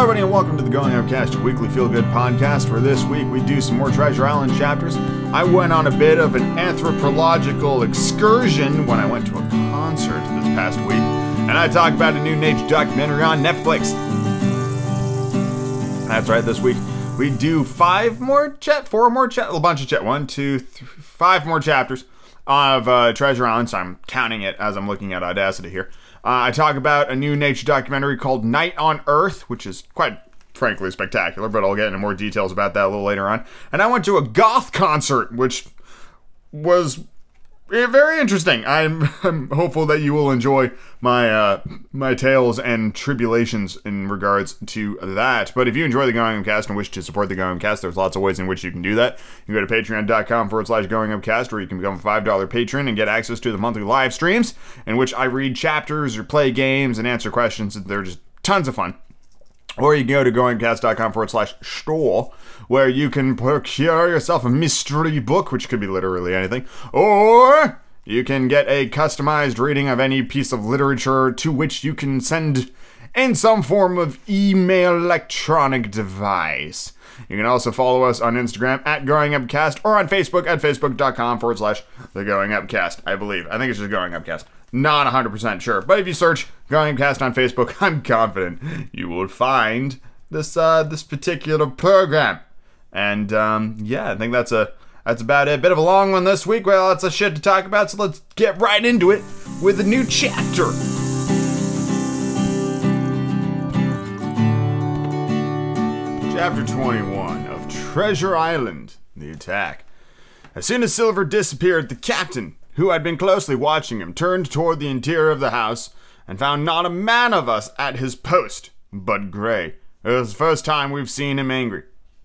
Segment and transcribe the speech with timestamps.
[0.00, 2.66] everybody, and welcome to the Going Upcast, your weekly feel good podcast.
[2.66, 4.96] For this week we do some more Treasure Island chapters.
[4.96, 10.20] I went on a bit of an anthropological excursion when I went to a concert
[10.20, 13.92] this past week, and I talk about a new nature documentary on Netflix.
[16.08, 16.78] That's right, this week
[17.18, 20.86] we do five more chat, four more chat, a bunch of chat, one, two, three,
[20.86, 22.06] five more chapters
[22.46, 23.68] of uh, Treasure Island.
[23.68, 25.90] So I'm counting it as I'm looking at Audacity here.
[26.22, 30.18] Uh, I talk about a new nature documentary called Night on Earth, which is quite
[30.54, 33.44] frankly spectacular, but I'll get into more details about that a little later on.
[33.72, 35.66] And I went to a goth concert, which
[36.52, 37.04] was
[37.70, 38.64] very interesting.
[38.66, 40.70] I'm, I'm hopeful that you will enjoy
[41.00, 41.62] my uh,
[41.92, 45.52] my tales and tribulations in regards to that.
[45.54, 47.96] But if you enjoy the Going Upcast and wish to support the Going Upcast, there's
[47.96, 49.18] lots of ways in which you can do that.
[49.46, 52.88] You can go to patreon.com forward slash Going where you can become a $5 patron
[52.88, 54.54] and get access to the monthly live streams
[54.86, 57.74] in which I read chapters or play games and answer questions.
[57.74, 58.96] They're just tons of fun.
[59.78, 62.32] Or you can go to goingcast.com forward slash store,
[62.68, 66.66] where you can procure yourself a mystery book, which could be literally anything.
[66.92, 71.94] Or you can get a customized reading of any piece of literature to which you
[71.94, 72.70] can send
[73.14, 76.92] in some form of email electronic device.
[77.28, 81.38] You can also follow us on Instagram at Going Upcast or on Facebook at facebook.com
[81.38, 81.82] forward slash
[82.14, 83.46] The Going Upcast, I believe.
[83.48, 84.46] I think it's just Going Upcast.
[84.72, 85.82] Not 100% sure.
[85.82, 88.60] But if you search Upcast on Facebook, I'm confident
[88.92, 92.40] you will find this uh, this particular program.
[92.92, 94.72] And um, yeah, I think that's a
[95.04, 95.62] that's about it.
[95.62, 96.66] Bit of a long one this week.
[96.66, 99.22] Well, lots of shit to talk about, so let's get right into it
[99.62, 100.70] with a new chapter.
[106.32, 109.84] Chapter 21 of Treasure Island The Attack.
[110.54, 114.80] As soon as Silver disappeared, the captain, who had been closely watching him, turned toward
[114.80, 115.90] the interior of the house
[116.26, 119.74] and found not a man of us at his post but Gray.
[120.02, 121.84] It was the first time we've seen him angry.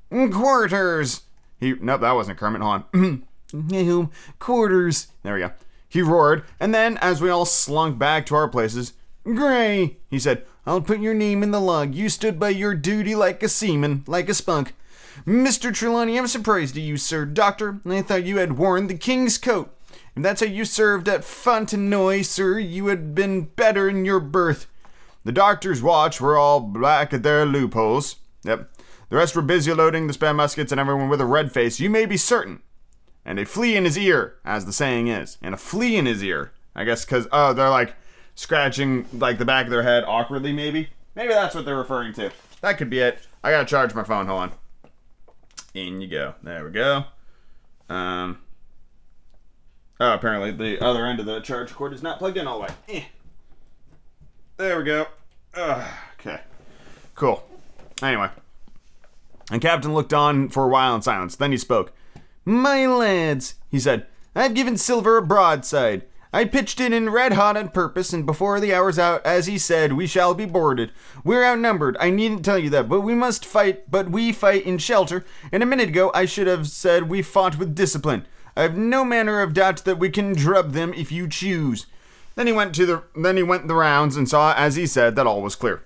[0.10, 1.22] Quarters!
[1.60, 2.62] He nope, that wasn't Kermit.
[2.62, 4.10] Hold on.
[4.40, 5.08] Quarters.
[5.24, 5.52] There we go.
[5.88, 10.44] He roared, and then, as we all slunk back to our places, Gray, he said,
[10.66, 11.96] I'll put your name in the log.
[11.96, 14.74] You stood by your duty like a seaman, like a spunk.
[15.26, 15.74] Mr.
[15.74, 17.26] Trelawney, I'm surprised at you, sir.
[17.26, 19.75] Doctor, I thought you had worn the king's coat.
[20.18, 24.68] That's how you served at Fontenoy, sir, you had been better in your berth.
[25.26, 28.16] The doctor's watch were all black at their loopholes.
[28.44, 28.70] Yep.
[29.10, 31.90] The rest were busy loading the spare muskets and everyone with a red face, you
[31.90, 32.62] may be certain.
[33.26, 35.38] And a flea in his ear, as the saying is.
[35.42, 36.54] And a flea in his ear.
[36.76, 37.96] I guess because, oh, they're like
[38.36, 40.90] scratching like the back of their head awkwardly, maybe?
[41.16, 42.32] Maybe that's what they're referring to.
[42.62, 43.20] That could be it.
[43.44, 44.28] I gotta charge my phone.
[44.28, 44.52] Hold on.
[45.74, 46.36] In you go.
[46.44, 47.06] There we go.
[47.90, 48.40] Um.
[50.00, 52.64] Oh, apparently the other end of the charge cord is not plugged in all the
[52.64, 52.70] way.
[52.90, 53.04] Eh.
[54.58, 55.08] There we go.
[55.54, 55.88] Ugh,
[56.20, 56.42] okay.
[57.16, 57.46] Cool.
[58.02, 58.30] Anyway.
[59.52, 61.36] And Captain looked on for a while in silence.
[61.36, 61.94] Then he spoke.
[62.44, 66.06] My lads, he said, I've given Silver a broadside.
[66.34, 69.58] I pitched it in red hot on purpose, and before the hour's out, as he
[69.58, 70.92] said, we shall be boarded.
[71.24, 74.78] We're outnumbered, I needn't tell you that, but we must fight, but we fight in
[74.78, 75.24] shelter,
[75.54, 78.26] and a minute ago I should have said we fought with discipline.
[78.56, 81.88] I have no manner of doubt that we can drub them if you choose.
[82.36, 85.16] Then he went to the then he went the rounds and saw, as he said,
[85.16, 85.84] that all was clear.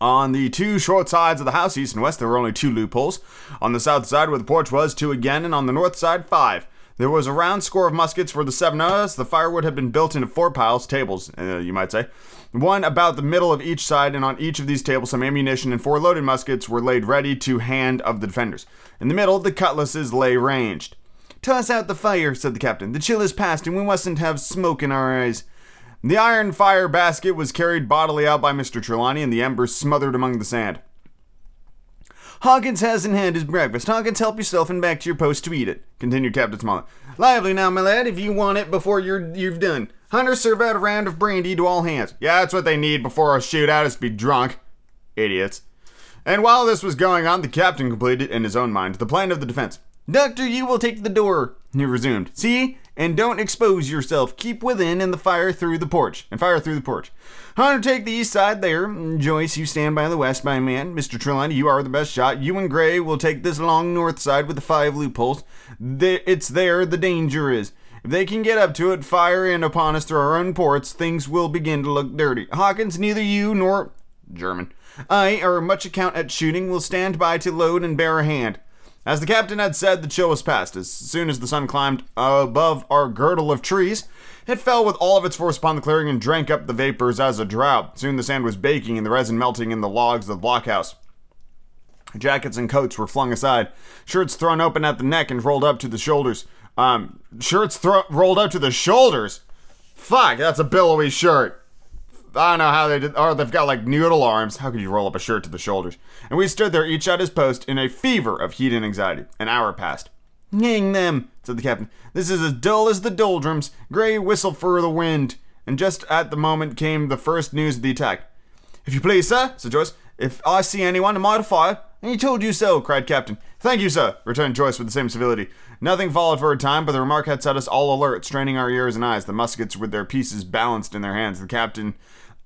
[0.00, 2.72] On the two short sides of the house, east and west, there were only two
[2.72, 3.20] loopholes.
[3.60, 6.28] On the south side, where the porch was, two again, and on the north side,
[6.28, 6.66] five.
[6.96, 9.14] There was a round score of muskets for the seven of us.
[9.14, 12.08] The firewood had been built into four piles, tables, uh, you might say.
[12.50, 15.72] One about the middle of each side, and on each of these tables, some ammunition
[15.72, 18.66] and four loaded muskets were laid ready to hand of the defenders.
[19.00, 20.96] In the middle, the cutlasses lay ranged.
[21.42, 22.92] Toss out the fire, said the captain.
[22.92, 25.42] The chill is past, and we mustn't have smoke in our eyes.
[26.04, 28.80] The iron fire basket was carried bodily out by Mr.
[28.80, 30.78] Trelawney, and the embers smothered among the sand.
[32.42, 33.88] Hawkins has in hand his breakfast.
[33.88, 36.84] Hawkins, help yourself and back to your post to eat it, continued Captain Smollett.
[37.18, 39.90] Lively now, my lad, if you want it before you're you've done.
[40.12, 42.14] Hunter, serve out a round of brandy to all hands.
[42.20, 44.60] Yeah, that's what they need before a shootout is to be drunk.
[45.16, 45.62] Idiots.
[46.24, 49.32] And while this was going on, the captain completed, in his own mind, the plan
[49.32, 49.80] of the defense.
[50.10, 52.30] Doctor, you will take the door, he resumed.
[52.34, 52.78] See?
[52.94, 54.36] And don't expose yourself.
[54.36, 56.26] Keep within and the fire through the porch.
[56.30, 57.10] And fire through the porch.
[57.56, 58.86] Hunter, take the east side there.
[59.16, 60.94] Joyce, you stand by the west, my man.
[60.94, 61.18] Mr.
[61.18, 62.42] Trelawney, you are the best shot.
[62.42, 65.42] You and Gray will take this long north side with the five loopholes.
[65.80, 67.72] It's there the danger is.
[68.04, 70.92] If they can get up to it, fire in upon us through our own ports,
[70.92, 72.46] things will begin to look dirty.
[72.52, 73.92] Hawkins, neither you nor
[74.32, 74.70] German.
[75.08, 78.60] I are much account at shooting, will stand by to load and bear a hand.
[79.04, 80.76] As the captain had said, the chill was past.
[80.76, 84.06] As soon as the sun climbed above our girdle of trees,
[84.46, 87.20] It fell with all of its force upon the clearing and drank up the vapors
[87.20, 87.98] as a drought.
[87.98, 90.96] Soon the sand was baking and the resin melting in the logs of the blockhouse.
[92.18, 93.68] Jackets and coats were flung aside,
[94.04, 96.44] shirts thrown open at the neck and rolled up to the shoulders.
[96.76, 99.40] Um, shirts thro- rolled up to the shoulders.
[99.94, 101.61] Fuck, that's a billowy shirt.
[102.34, 103.16] I don't know how they did.
[103.16, 104.58] Or they've got like noodle arms.
[104.58, 105.98] How could you roll up a shirt to the shoulders?
[106.30, 109.24] And we stood there, each at his post, in a fever of heat and anxiety.
[109.38, 110.10] An hour passed.
[110.52, 111.88] Hang them, said the captain.
[112.12, 113.70] This is as dull as the doldrums.
[113.90, 115.36] Gray whistle for the wind.
[115.66, 118.30] And just at the moment came the first news of the attack.
[118.84, 121.78] If you please, sir, said Joyce, if I see anyone, am I to fire?
[122.02, 123.38] And he told you so, cried Captain.
[123.60, 125.48] Thank you, sir, returned Joyce with the same civility.
[125.80, 128.68] Nothing followed for a time, but the remark had set us all alert, straining our
[128.68, 131.94] ears and eyes, the muskets with their pieces balanced in their hands, the captain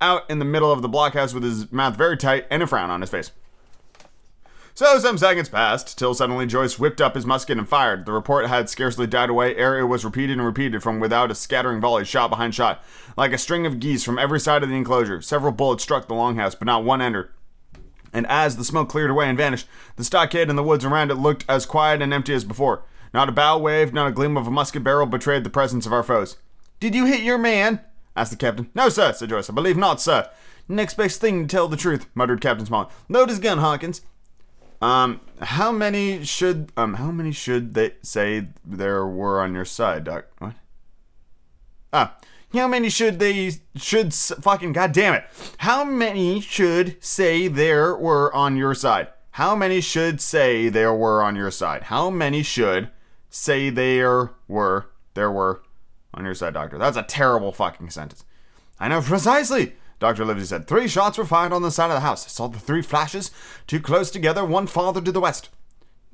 [0.01, 2.91] out in the middle of the blockhouse with his mouth very tight and a frown
[2.91, 3.33] on his face.
[4.75, 8.05] So some seconds passed, till suddenly Joyce whipped up his musket and fired.
[8.05, 11.35] The report had scarcely died away ere it was repeated and repeated from without a
[11.35, 12.85] scattering volley, shot behind shot,
[13.17, 15.23] like a string of geese from every side of the enclosure.
[15.23, 17.31] Several bullets struck the longhouse, but not one entered.
[18.13, 19.67] And as the smoke cleared away and vanished,
[19.97, 22.85] the stockade and the woods around it looked as quiet and empty as before.
[23.15, 25.93] Not a bough waved, not a gleam of a musket barrel betrayed the presence of
[25.95, 26.37] our foes.
[26.81, 27.81] Did you hit your man?
[28.17, 28.71] Asked the captain.
[28.75, 29.51] No, sir, said Joyce.
[29.51, 30.29] I believe not, sir.
[30.69, 32.89] Next best thing to tell the truth, muttered Captain Smollett.
[33.09, 34.01] Load his gun, Hawkins.
[34.83, 40.05] Um, how many should um how many should they say there were on your side,
[40.05, 40.27] Doc?
[40.39, 40.55] What?
[41.93, 42.17] Ah,
[42.53, 45.25] how many should they should fucking goddamn it?
[45.59, 49.09] How many should say there were on your side?
[49.33, 51.85] How many should say there were on your side?
[51.85, 52.91] How many should
[53.31, 55.63] say there were there were
[56.17, 56.79] on your side, Doctor?
[56.79, 58.25] That's a terrible fucking sentence.
[58.81, 59.75] I know precisely.
[59.99, 60.25] Dr.
[60.25, 62.27] Livesey said, Three shots were fired on the side of the house.
[62.27, 63.31] I saw the three flashes,
[63.67, 65.49] two close together, one farther to the west.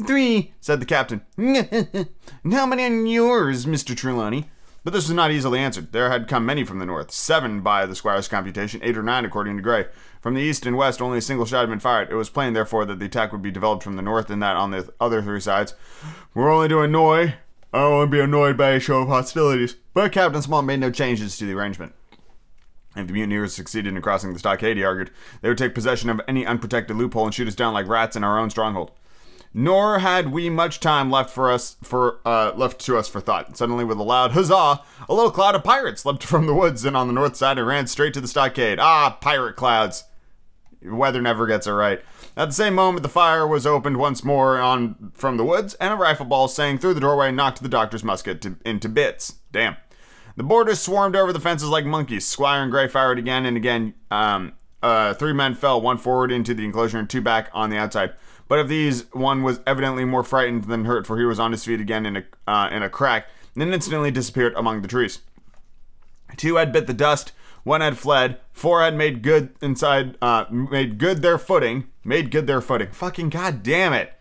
[0.07, 1.23] Three, said the captain.
[2.51, 3.97] how many on yours, Mr.
[3.97, 4.49] Trelawney?
[4.85, 5.93] But this was not easily answered.
[5.93, 9.25] There had come many from the north, seven by the squire's computation, eight or nine
[9.25, 9.87] according to Gray.
[10.21, 12.11] From the east and west, only a single shot had been fired.
[12.11, 14.57] It was plain, therefore, that the attack would be developed from the north, and that
[14.57, 15.75] on the other three sides,
[16.35, 17.35] we're only to annoy.
[17.73, 19.77] I don't want to be annoyed by a show of hostilities.
[19.95, 21.95] But Captain Small made no changes to the arrangement.
[22.95, 25.11] If the mutineers succeeded in crossing the stockade, he argued,
[25.41, 28.25] they would take possession of any unprotected loophole and shoot us down like rats in
[28.25, 28.91] our own stronghold.
[29.55, 33.57] Nor had we much time left for us for uh, left to us for thought.
[33.57, 36.97] Suddenly, with a loud huzzah, a little cloud of pirates leapt from the woods in
[36.97, 38.79] on the north side and ran straight to the stockade.
[38.79, 40.05] Ah, pirate clouds!
[40.83, 42.03] Weather never gets it right.
[42.37, 45.93] At the same moment, the fire was opened once more on from the woods, and
[45.93, 49.37] a rifle ball sang through the doorway and knocked the doctor's musket to, into bits.
[49.51, 49.77] Damn.
[50.37, 52.27] The boarders swarmed over the fences like monkeys.
[52.27, 53.95] Squire and Gray fired again and again.
[54.11, 57.77] Um, uh, three men fell, one forward into the enclosure and two back on the
[57.77, 58.15] outside.
[58.49, 61.65] But of these, one was evidently more frightened than hurt, for he was on his
[61.65, 65.21] feet again in a uh, in a crack, and then instantly disappeared among the trees.
[66.37, 67.33] Two had bit the dust.
[67.65, 68.39] One had fled.
[68.53, 70.17] Four had made good inside.
[70.21, 71.89] Uh, made good their footing.
[72.05, 72.91] Made good their footing.
[72.91, 74.13] Fucking goddamn it!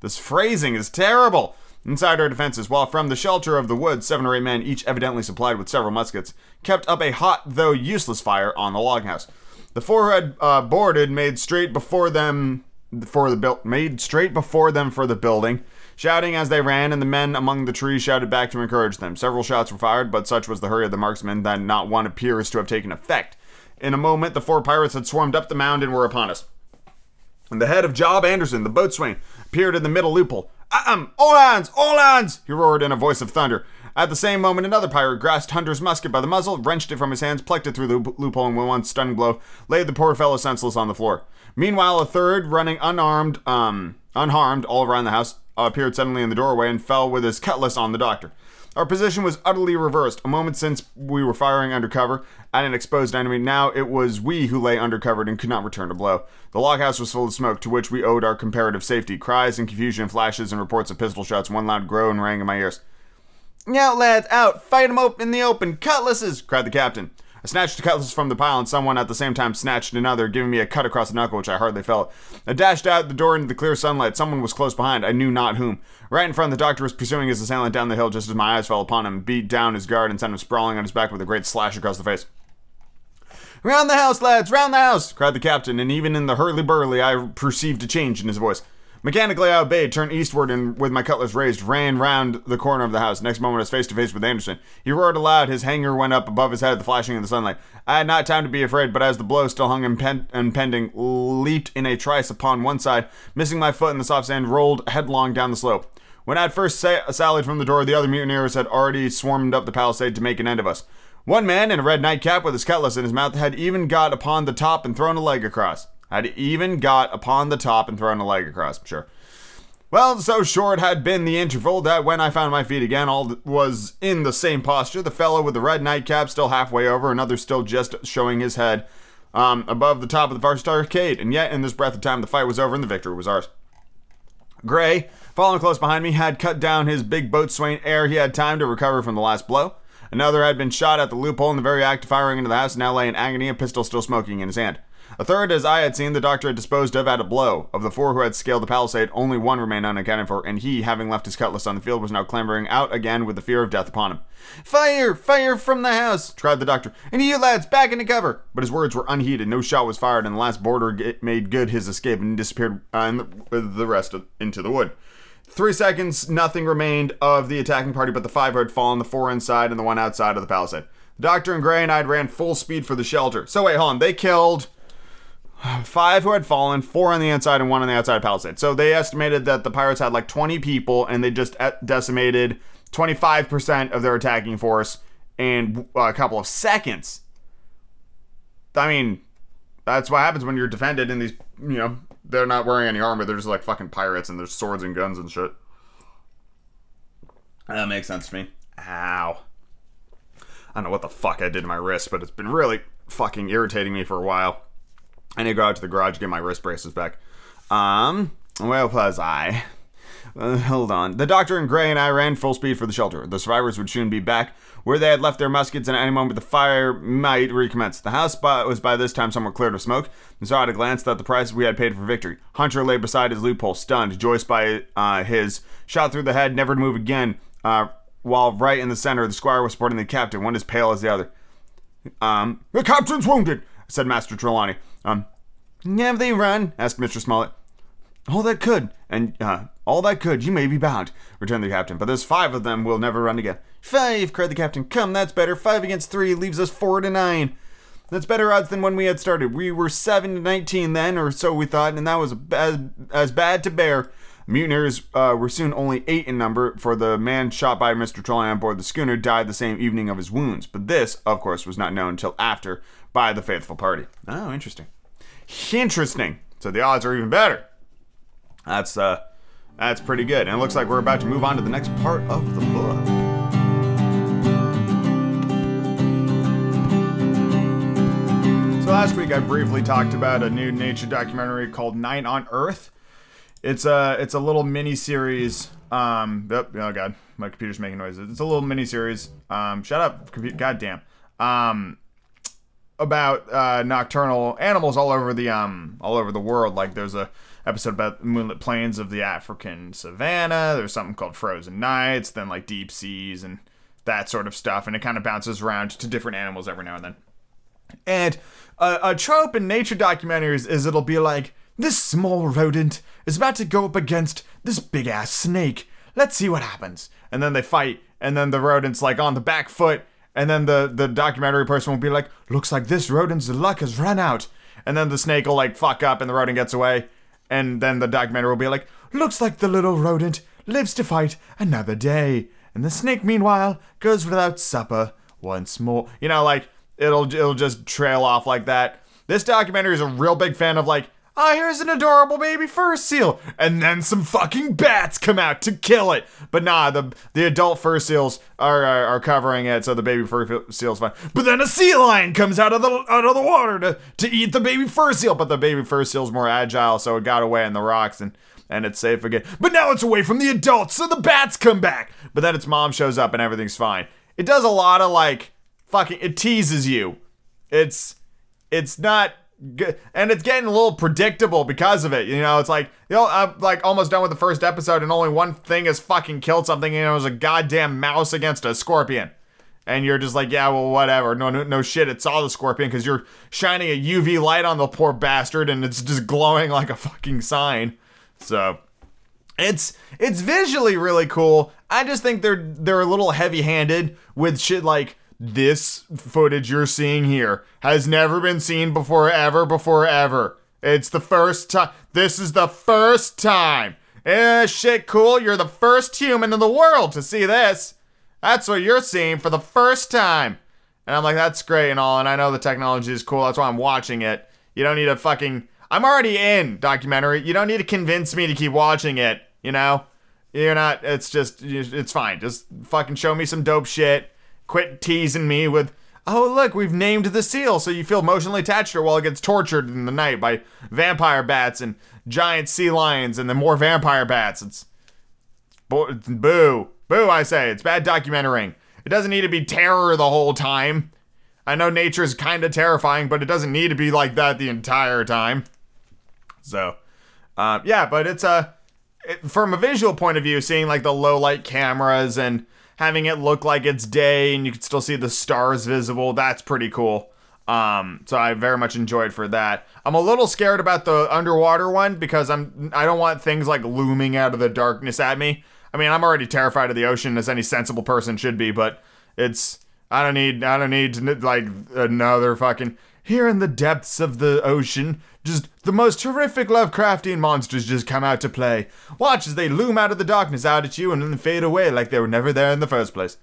[0.00, 1.54] This phrasing is terrible
[1.84, 4.84] inside our defenses, while from the shelter of the woods, seven or eight men, each
[4.84, 9.04] evidently supplied with several muskets, kept up a hot though useless fire on the log
[9.04, 9.26] house.
[9.74, 12.64] The four who had uh, boarded made straight before them
[13.04, 15.62] for the build made straight before them for the building,
[15.98, 19.16] shouting as they ran, and the men among the trees shouted back to encourage them.
[19.16, 22.06] Several shots were fired, but such was the hurry of the marksmen that not one
[22.06, 23.36] appears to have taken effect.
[23.80, 26.44] In a moment, the four pirates had swarmed up the mound and were upon us.
[27.50, 30.52] And the head of Job Anderson, the boatswain, appeared in the middle loophole.
[30.86, 32.42] Um, all hands, all hands!
[32.46, 33.66] He roared in a voice of thunder.
[33.96, 37.10] At the same moment, another pirate grasped Hunter's musket by the muzzle, wrenched it from
[37.10, 40.14] his hands, plucked it through the loophole, and with one stunning blow, laid the poor
[40.14, 41.24] fellow senseless on the floor.
[41.56, 46.28] Meanwhile, a third, running unarmed, um, unharmed, all around the house, Uh, appeared suddenly in
[46.28, 48.30] the doorway and fell with his cutlass on the doctor.
[48.76, 50.20] Our position was utterly reversed.
[50.24, 52.24] A moment since we were firing under cover
[52.54, 53.38] at an exposed enemy.
[53.38, 56.22] Now it was we who lay undercovered and could not return a blow.
[56.52, 59.18] The log house was full of smoke, to which we owed our comparative safety.
[59.18, 61.50] Cries and confusion, flashes and reports of pistol shots.
[61.50, 62.80] One loud groan rang in my ears.
[63.76, 64.62] Out, lads, out!
[64.62, 65.76] Fight 'em up in the open!
[65.76, 66.40] Cutlasses!
[66.40, 67.10] cried the captain.
[67.44, 70.26] I snatched a cutlass from the pile, and someone at the same time snatched another,
[70.26, 72.12] giving me a cut across the knuckle, which I hardly felt.
[72.46, 74.16] I dashed out the door into the clear sunlight.
[74.16, 75.80] Someone was close behind, I knew not whom.
[76.10, 78.56] Right in front, the doctor was pursuing his assailant down the hill just as my
[78.56, 81.12] eyes fell upon him, beat down his guard, and sent him sprawling on his back
[81.12, 82.26] with a great slash across the face.
[83.62, 84.50] Round the house, lads!
[84.50, 85.12] Round the house!
[85.12, 88.36] cried the captain, and even in the hurly burly, I perceived a change in his
[88.36, 88.62] voice.
[89.02, 92.90] Mechanically, I obeyed, turned eastward, and with my cutlass raised, ran round the corner of
[92.90, 93.22] the house.
[93.22, 94.58] Next moment, I was face to face with Anderson.
[94.82, 97.28] He roared aloud, his hanger went up above his head at the flashing of the
[97.28, 97.58] sunlight.
[97.86, 100.90] I had not time to be afraid, but as the blow still hung impen- impending,
[100.94, 104.88] leaped in a trice upon one side, missing my foot in the soft sand, rolled
[104.88, 105.98] headlong down the slope.
[106.24, 109.54] When I had first sa- sallied from the door, the other mutineers had already swarmed
[109.54, 110.84] up the palisade to make an end of us.
[111.24, 114.12] One man in a red nightcap with his cutlass in his mouth had even got
[114.12, 115.86] upon the top and thrown a leg across.
[116.10, 119.08] Had even got upon the top and thrown a leg across, I'm sure.
[119.90, 123.36] Well, so short had been the interval that when I found my feet again, all
[123.44, 125.00] was in the same posture.
[125.00, 128.86] The fellow with the red nightcap still halfway over, another still just showing his head
[129.32, 131.20] um, above the top of the first arcade.
[131.20, 133.26] And yet, in this breath of time, the fight was over and the victory was
[133.26, 133.48] ours.
[134.66, 138.58] Gray, following close behind me, had cut down his big boatswain ere he had time
[138.58, 139.76] to recover from the last blow.
[140.10, 142.56] Another had been shot at the loophole in the very act of firing into the
[142.56, 144.78] house, and now lay in agony, a pistol still smoking in his hand.
[145.20, 147.70] A third, as I had seen, the doctor had disposed of at a blow.
[147.74, 150.82] Of the four who had scaled the palisade, only one remained unaccounted for, and he,
[150.82, 153.64] having left his cutlass on the field, was now clambering out again with the fear
[153.64, 154.20] of death upon him.
[154.62, 155.16] Fire!
[155.16, 156.32] Fire from the house!
[156.32, 156.92] cried the doctor.
[157.10, 158.42] And you lads, back into cover!
[158.54, 159.48] But his words were unheeded.
[159.48, 163.24] No shot was fired, and the last boarder made good his escape and disappeared uh,
[163.50, 164.92] with the rest of, into the wood.
[165.48, 169.04] Three seconds, nothing remained of the attacking party but the five who had fallen, the
[169.04, 170.84] four inside, and the one outside of the palisade.
[171.18, 173.46] The doctor and Gray and I ran full speed for the shelter.
[173.46, 173.98] So wait, hold on.
[173.98, 174.68] They killed
[175.84, 178.58] five who had fallen, four on the inside, and one on the outside palisade.
[178.58, 182.58] So they estimated that the pirates had like 20 people, and they just decimated
[182.92, 184.98] 25% of their attacking force
[185.36, 187.22] in a couple of seconds.
[188.74, 189.20] I mean,
[189.84, 193.24] that's what happens when you're defended in these, you know, they're not wearing any armor.
[193.24, 195.52] They're just like fucking pirates, and there's swords and guns and shit.
[197.66, 198.50] That makes sense to me.
[198.78, 199.38] Ow.
[200.40, 202.80] I don't know what the fuck I did to my wrist, but it's been really
[203.08, 204.62] fucking irritating me for a while.
[205.38, 207.18] I need to go out to the garage get my wrist braces back.
[207.70, 209.64] Um, where was I?
[210.36, 211.16] Uh, hold on.
[211.16, 213.26] The doctor and Gray and I ran full speed for the shelter.
[213.26, 214.52] The survivors would soon be back
[214.84, 218.00] where they had left their muskets, and at any moment the fire might recommence.
[218.00, 220.08] The house was by this time somewhat cleared of smoke,
[220.40, 222.38] and saw at a glance that the price we had paid for victory.
[222.54, 224.18] Hunter lay beside his loophole, stunned.
[224.18, 227.38] Joyce by uh, his shot through the head, never to move again.
[227.62, 227.88] Uh,
[228.22, 231.02] while right in the center, the squire was supporting the captain, one as pale as
[231.02, 231.30] the other.
[232.20, 234.76] Um, the captain's wounded, said Master Trelawney.
[235.04, 235.26] Um,
[235.84, 236.72] have they run?
[236.78, 237.20] asked Mr.
[237.20, 237.50] Smollett.
[238.28, 241.96] All that could, and uh, all that could, you may be bound, returned the captain.
[241.96, 243.56] But there's five of them will never run again.
[243.80, 244.84] Five, cried the captain.
[244.84, 245.56] Come, that's better.
[245.56, 247.56] Five against three leaves us four to nine.
[248.10, 249.54] That's better odds than when we had started.
[249.54, 252.78] We were seven to nineteen then, or so we thought, and that was as,
[253.12, 254.10] as bad to bear.
[254.46, 258.24] Mutineers uh, were soon only eight in number, for the man shot by Mr.
[258.24, 260.66] Trelawney on board the schooner died the same evening of his wounds.
[260.66, 264.06] But this, of course, was not known until after by the faithful party.
[264.26, 264.86] Oh, interesting.
[265.72, 266.38] Interesting.
[266.60, 267.64] So the odds are even better.
[268.66, 269.22] That's uh
[269.78, 270.48] that's pretty good.
[270.48, 272.60] And it looks like we're about to move on to the next part of the
[272.66, 273.04] book.
[278.84, 282.90] So last week I briefly talked about a new nature documentary called Night on Earth.
[283.62, 285.70] It's a it's a little mini series.
[285.90, 288.30] Um, oh, oh god, my computer's making noises.
[288.30, 289.30] It's a little mini series.
[289.50, 290.56] Um, shut up, computer.
[290.56, 291.02] God damn.
[291.38, 291.98] Um,
[292.98, 296.74] about uh, nocturnal animals all over the um all over the world.
[296.74, 297.30] Like there's a
[297.66, 300.74] episode about moonlit plains of the African savannah.
[300.76, 302.30] There's something called frozen nights.
[302.30, 303.58] Then like deep seas and
[304.04, 304.86] that sort of stuff.
[304.86, 307.16] And it kind of bounces around to different animals every now and then.
[308.06, 308.38] And
[308.78, 313.54] a, a trope in nature documentaries is it'll be like this small rodent is about
[313.56, 315.88] to go up against this big ass snake.
[316.16, 317.10] Let's see what happens.
[317.30, 320.02] And then they fight, and then the rodent's like on the back foot
[320.38, 323.98] and then the the documentary person will be like, "Looks like this rodent's luck has
[323.98, 324.46] run out,"
[324.86, 327.06] and then the snake will like fuck up and the rodent gets away,
[327.50, 331.34] and then the documentary will be like, "Looks like the little rodent lives to fight
[331.58, 336.06] another day," and the snake meanwhile goes without supper once more.
[336.20, 339.02] You know, like it'll it'll just trail off like that.
[339.26, 342.66] This documentary is a real big fan of like ah, oh, here's an adorable baby
[342.66, 346.26] fur seal, and then some fucking bats come out to kill it.
[346.50, 350.26] But nah, the the adult fur seals are are, are covering it, so the baby
[350.26, 351.12] fur seal's fine.
[351.32, 354.28] But then a sea lion comes out of the out of the water to to
[354.28, 357.42] eat the baby fur seal, but the baby fur seal's more agile, so it got
[357.42, 358.36] away in the rocks and.
[358.70, 359.44] And it's safe again.
[359.58, 362.12] But now it's away from the adults, so the bats come back.
[362.34, 364.08] But then its mom shows up and everything's fine.
[364.36, 365.52] It does a lot of like
[365.86, 367.16] fucking it teases you.
[367.70, 368.16] It's
[368.70, 372.28] it's not and it's getting a little predictable because of it.
[372.28, 375.10] You know, it's like you know, I'm like almost done with the first episode, and
[375.10, 376.92] only one thing has fucking killed something.
[376.92, 379.30] You know, it was a goddamn mouse against a scorpion,
[379.86, 381.34] and you're just like, yeah, well, whatever.
[381.34, 382.08] No, no, no shit.
[382.08, 385.84] It saw the scorpion because you're shining a UV light on the poor bastard, and
[385.84, 387.96] it's just glowing like a fucking sign.
[388.38, 388.78] So.
[389.60, 391.72] It's it's visually really cool.
[391.90, 397.24] I just think they're they're a little heavy-handed with shit like this footage you're seeing
[397.24, 400.58] here has never been seen before, ever, before, ever.
[400.82, 401.90] It's the first time.
[402.12, 403.96] This is the first time.
[404.24, 405.40] Eh, shit, cool.
[405.40, 407.94] You're the first human in the world to see this.
[408.42, 410.58] That's what you're seeing for the first time.
[411.06, 413.44] And I'm like, that's great and all, and I know the technology is cool.
[413.44, 414.48] That's why I'm watching it.
[414.74, 415.66] You don't need to fucking.
[415.90, 417.40] I'm already in documentary.
[417.40, 419.40] You don't need to convince me to keep watching it.
[419.62, 420.04] You know,
[420.52, 421.02] you're not.
[421.02, 421.62] It's just.
[421.62, 422.40] It's fine.
[422.40, 424.30] Just fucking show me some dope shit.
[424.68, 425.92] Quit teasing me with.
[426.26, 429.22] Oh look, we've named the seal, so you feel emotionally attached to her while it
[429.22, 430.60] gets tortured in the night by
[430.90, 431.96] vampire bats and
[432.28, 434.62] giant sea lions, and then more vampire bats.
[434.62, 434.86] It's
[435.88, 437.30] boo, boo, boo.
[437.30, 438.74] I say it's bad documenting.
[439.04, 441.12] It doesn't need to be terror the whole time.
[441.66, 444.58] I know nature is kind of terrifying, but it doesn't need to be like that
[444.58, 445.64] the entire time.
[446.60, 446.96] So,
[447.56, 448.74] uh, yeah, but it's a
[449.24, 452.66] it, from a visual point of view, seeing like the low light cameras and
[452.98, 456.32] having it look like it's day and you can still see the stars visible.
[456.32, 457.30] That's pretty cool.
[457.68, 459.86] Um, so I very much enjoyed for that.
[460.04, 463.84] I'm a little scared about the underwater one because I'm I don't want things like
[463.84, 465.64] looming out of the darkness at me.
[465.94, 469.02] I mean, I'm already terrified of the ocean as any sensible person should be, but
[469.36, 469.78] it's
[470.10, 474.60] I don't need I don't need like another fucking here in the depths of the
[474.64, 478.86] ocean, just the most horrific Lovecraftian monsters just come out to play.
[479.18, 481.90] Watch as they loom out of the darkness out at you and then fade away
[481.90, 483.38] like they were never there in the first place.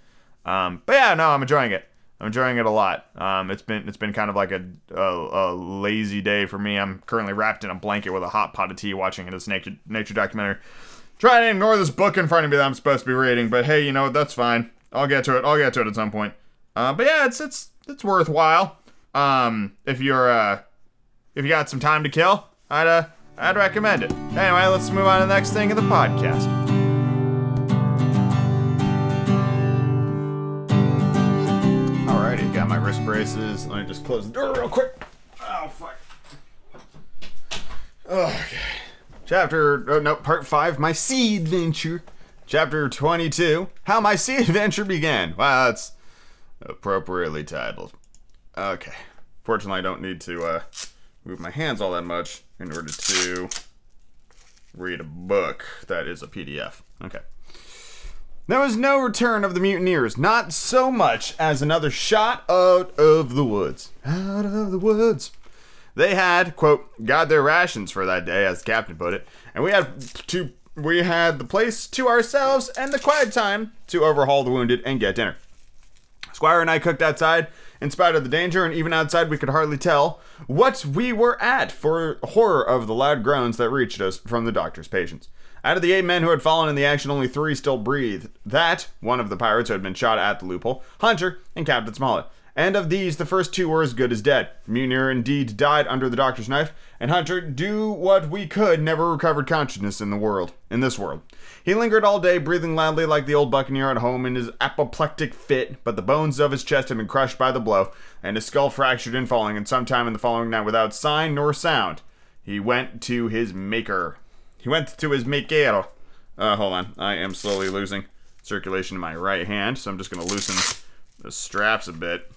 [0.46, 1.86] Um, but yeah, no, I'm enjoying it.
[2.20, 3.08] I'm enjoying it a lot.
[3.20, 4.64] Um, it's been it's been kind of like a,
[4.96, 6.78] a, a lazy day for me.
[6.78, 9.76] I'm currently wrapped in a blanket with a hot pot of tea, watching this nature
[9.88, 10.58] nature documentary.
[11.18, 13.50] Trying to ignore this book in front of me that I'm supposed to be reading,
[13.50, 14.14] but hey, you know what?
[14.14, 14.72] That's fine.
[14.92, 15.46] I'll get to it.
[15.46, 16.34] I'll get to it at some point.
[16.76, 18.78] Uh, but yeah, it's it's it's worthwhile.
[19.14, 20.62] Um, if you're uh,
[21.36, 24.12] if you got some time to kill, I'd uh, I'd recommend it.
[24.12, 26.46] Anyway, let's move on to the next thing in the podcast.
[32.08, 33.68] Alrighty, got my wrist braces.
[33.68, 34.96] Let me just close the door real quick.
[35.42, 35.98] Oh fuck.
[38.10, 38.58] Okay.
[39.25, 42.04] Chapter oh, no, part five, my sea adventure.
[42.48, 45.36] Chapter twenty-two, how my sea adventure began.
[45.36, 45.92] Wow, that's
[46.62, 47.92] appropriately titled.
[48.57, 48.94] Okay.
[49.44, 50.62] Fortunately, I don't need to uh,
[51.25, 53.50] move my hands all that much in order to
[54.75, 56.81] read a book that is a PDF.
[57.03, 57.20] Okay.
[58.48, 63.33] There was no return of the mutineers, not so much as another shot out of
[63.33, 63.92] the woods.
[64.05, 65.31] Out of the woods.
[65.96, 69.64] They had, quote, got their rations for that day, as the captain put it, and
[69.64, 74.44] we had to we had the place to ourselves and the quiet time to overhaul
[74.44, 75.38] the wounded and get dinner.
[76.33, 77.48] Squire and I cooked outside.
[77.86, 81.40] In spite of the danger, and even outside, we could hardly tell what we were
[81.40, 85.30] at for horror of the loud groans that reached us from the doctor's patients.
[85.64, 88.30] Out of the eight men who had fallen in the action, only three still breathed.
[88.44, 91.94] That, one of the pirates who had been shot at the loophole, Hunter, and Captain
[91.94, 92.26] Smollett.
[92.57, 94.48] And of these, the first two were as good as dead.
[94.65, 99.46] Mutineer indeed died under the doctor's knife, and Hunter, do what we could, never recovered
[99.46, 101.22] consciousness in the world, in this world.
[101.61, 105.33] He lingered all day, breathing loudly like the old buccaneer at home in his apoplectic
[105.33, 107.91] fit, but the bones of his chest had been crushed by the blow,
[108.24, 111.53] and his skull fractured in falling, and sometime in the following night, without sign nor
[111.53, 112.03] sound,
[112.41, 114.18] he went to his maker.
[114.59, 115.87] He went to his maker.
[116.37, 116.94] Uh, hold on.
[116.98, 118.05] I am slowly losing
[118.44, 120.55] circulation in my right hand, so I'm just going to loosen
[121.20, 122.31] the straps a bit.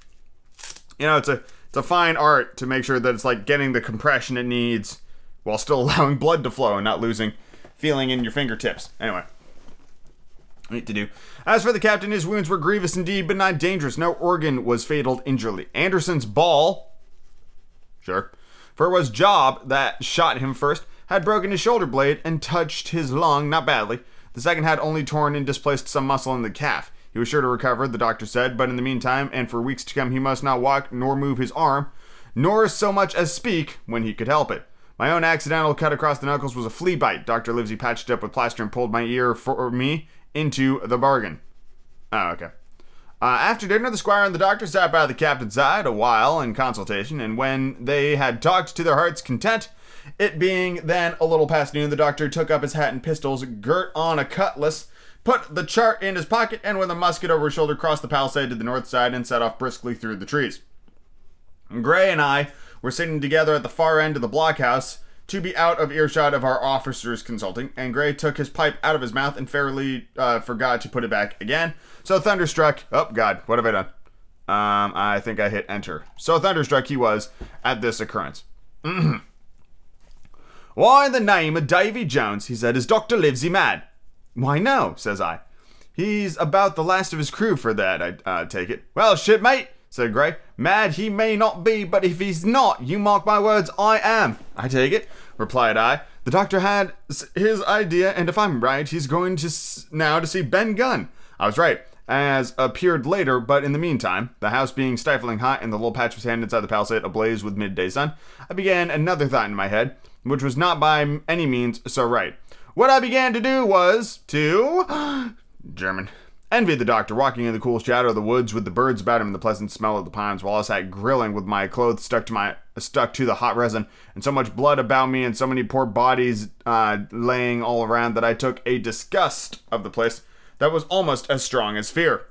[0.98, 3.72] You know, it's a it's a fine art to make sure that it's like getting
[3.72, 5.00] the compression it needs
[5.42, 7.32] while still allowing blood to flow and not losing
[7.76, 8.90] feeling in your fingertips.
[9.00, 9.22] Anyway.
[10.70, 11.08] Neat to do.
[11.46, 13.96] As for the captain, his wounds were grievous indeed, but not dangerous.
[13.96, 15.68] No organ was fatal injury.
[15.72, 16.92] Anderson's ball,
[18.00, 18.32] sure,
[18.74, 22.88] for it was Job that shot him first, had broken his shoulder blade and touched
[22.88, 24.00] his lung, not badly.
[24.34, 26.92] The second had only torn and displaced some muscle in the calf.
[27.12, 29.84] He was sure to recover, the doctor said, but in the meantime, and for weeks
[29.84, 31.90] to come, he must not walk nor move his arm,
[32.34, 34.64] nor so much as speak when he could help it.
[34.98, 37.24] My own accidental cut across the knuckles was a flea bite.
[37.24, 37.52] Dr.
[37.52, 41.40] Livesey patched up with plaster and pulled my ear for me into the bargain.
[42.12, 42.48] Oh, okay.
[43.20, 46.40] Uh, after dinner, the squire and the doctor sat by the captain's side a while
[46.40, 49.70] in consultation, and when they had talked to their heart's content,
[50.18, 53.44] it being then a little past noon, the doctor took up his hat and pistols,
[53.44, 54.86] girt on a cutlass,
[55.28, 58.08] put the chart in his pocket, and with a musket over his shoulder, crossed the
[58.08, 60.62] palisade to the north side and set off briskly through the trees.
[61.82, 62.48] Gray and I
[62.80, 66.32] were sitting together at the far end of the blockhouse to be out of earshot
[66.32, 70.08] of our officers consulting, and Gray took his pipe out of his mouth and fairly
[70.16, 71.74] uh, forgot to put it back again.
[72.04, 73.86] So thunderstruck, oh God, what have I done?
[74.48, 76.06] Um, I think I hit enter.
[76.16, 77.28] So thunderstruck he was
[77.62, 78.44] at this occurrence.
[80.74, 83.18] Why in the name of Davy Jones, he said, is Dr.
[83.18, 83.82] Livesey mad?
[84.34, 85.40] Why no, says I.
[85.92, 88.84] He's about the last of his crew for that, I uh, take it.
[88.94, 90.36] Well, shit, mate, said Gray.
[90.56, 94.38] Mad he may not be, but if he's not, you mark my words, I am.
[94.56, 96.02] I take it, replied I.
[96.24, 96.92] The doctor had
[97.34, 101.08] his idea, and if I'm right, he's going to s- now to see Ben Gunn.
[101.40, 101.80] I was right.
[102.06, 105.92] as appeared later, but in the meantime, the house being stifling hot and the little
[105.92, 108.12] patch of sand inside the palisade ablaze with midday sun,
[108.48, 112.34] I began another thought in my head, which was not by any means so right.
[112.78, 115.34] What I began to do was to.
[115.74, 116.10] German.
[116.52, 119.20] Envy the doctor walking in the cool shadow of the woods with the birds about
[119.20, 122.04] him and the pleasant smell of the pines while I sat grilling with my clothes
[122.04, 125.36] stuck to my stuck to the hot resin and so much blood about me and
[125.36, 129.90] so many poor bodies uh, laying all around that I took a disgust of the
[129.90, 130.22] place
[130.58, 132.26] that was almost as strong as fear.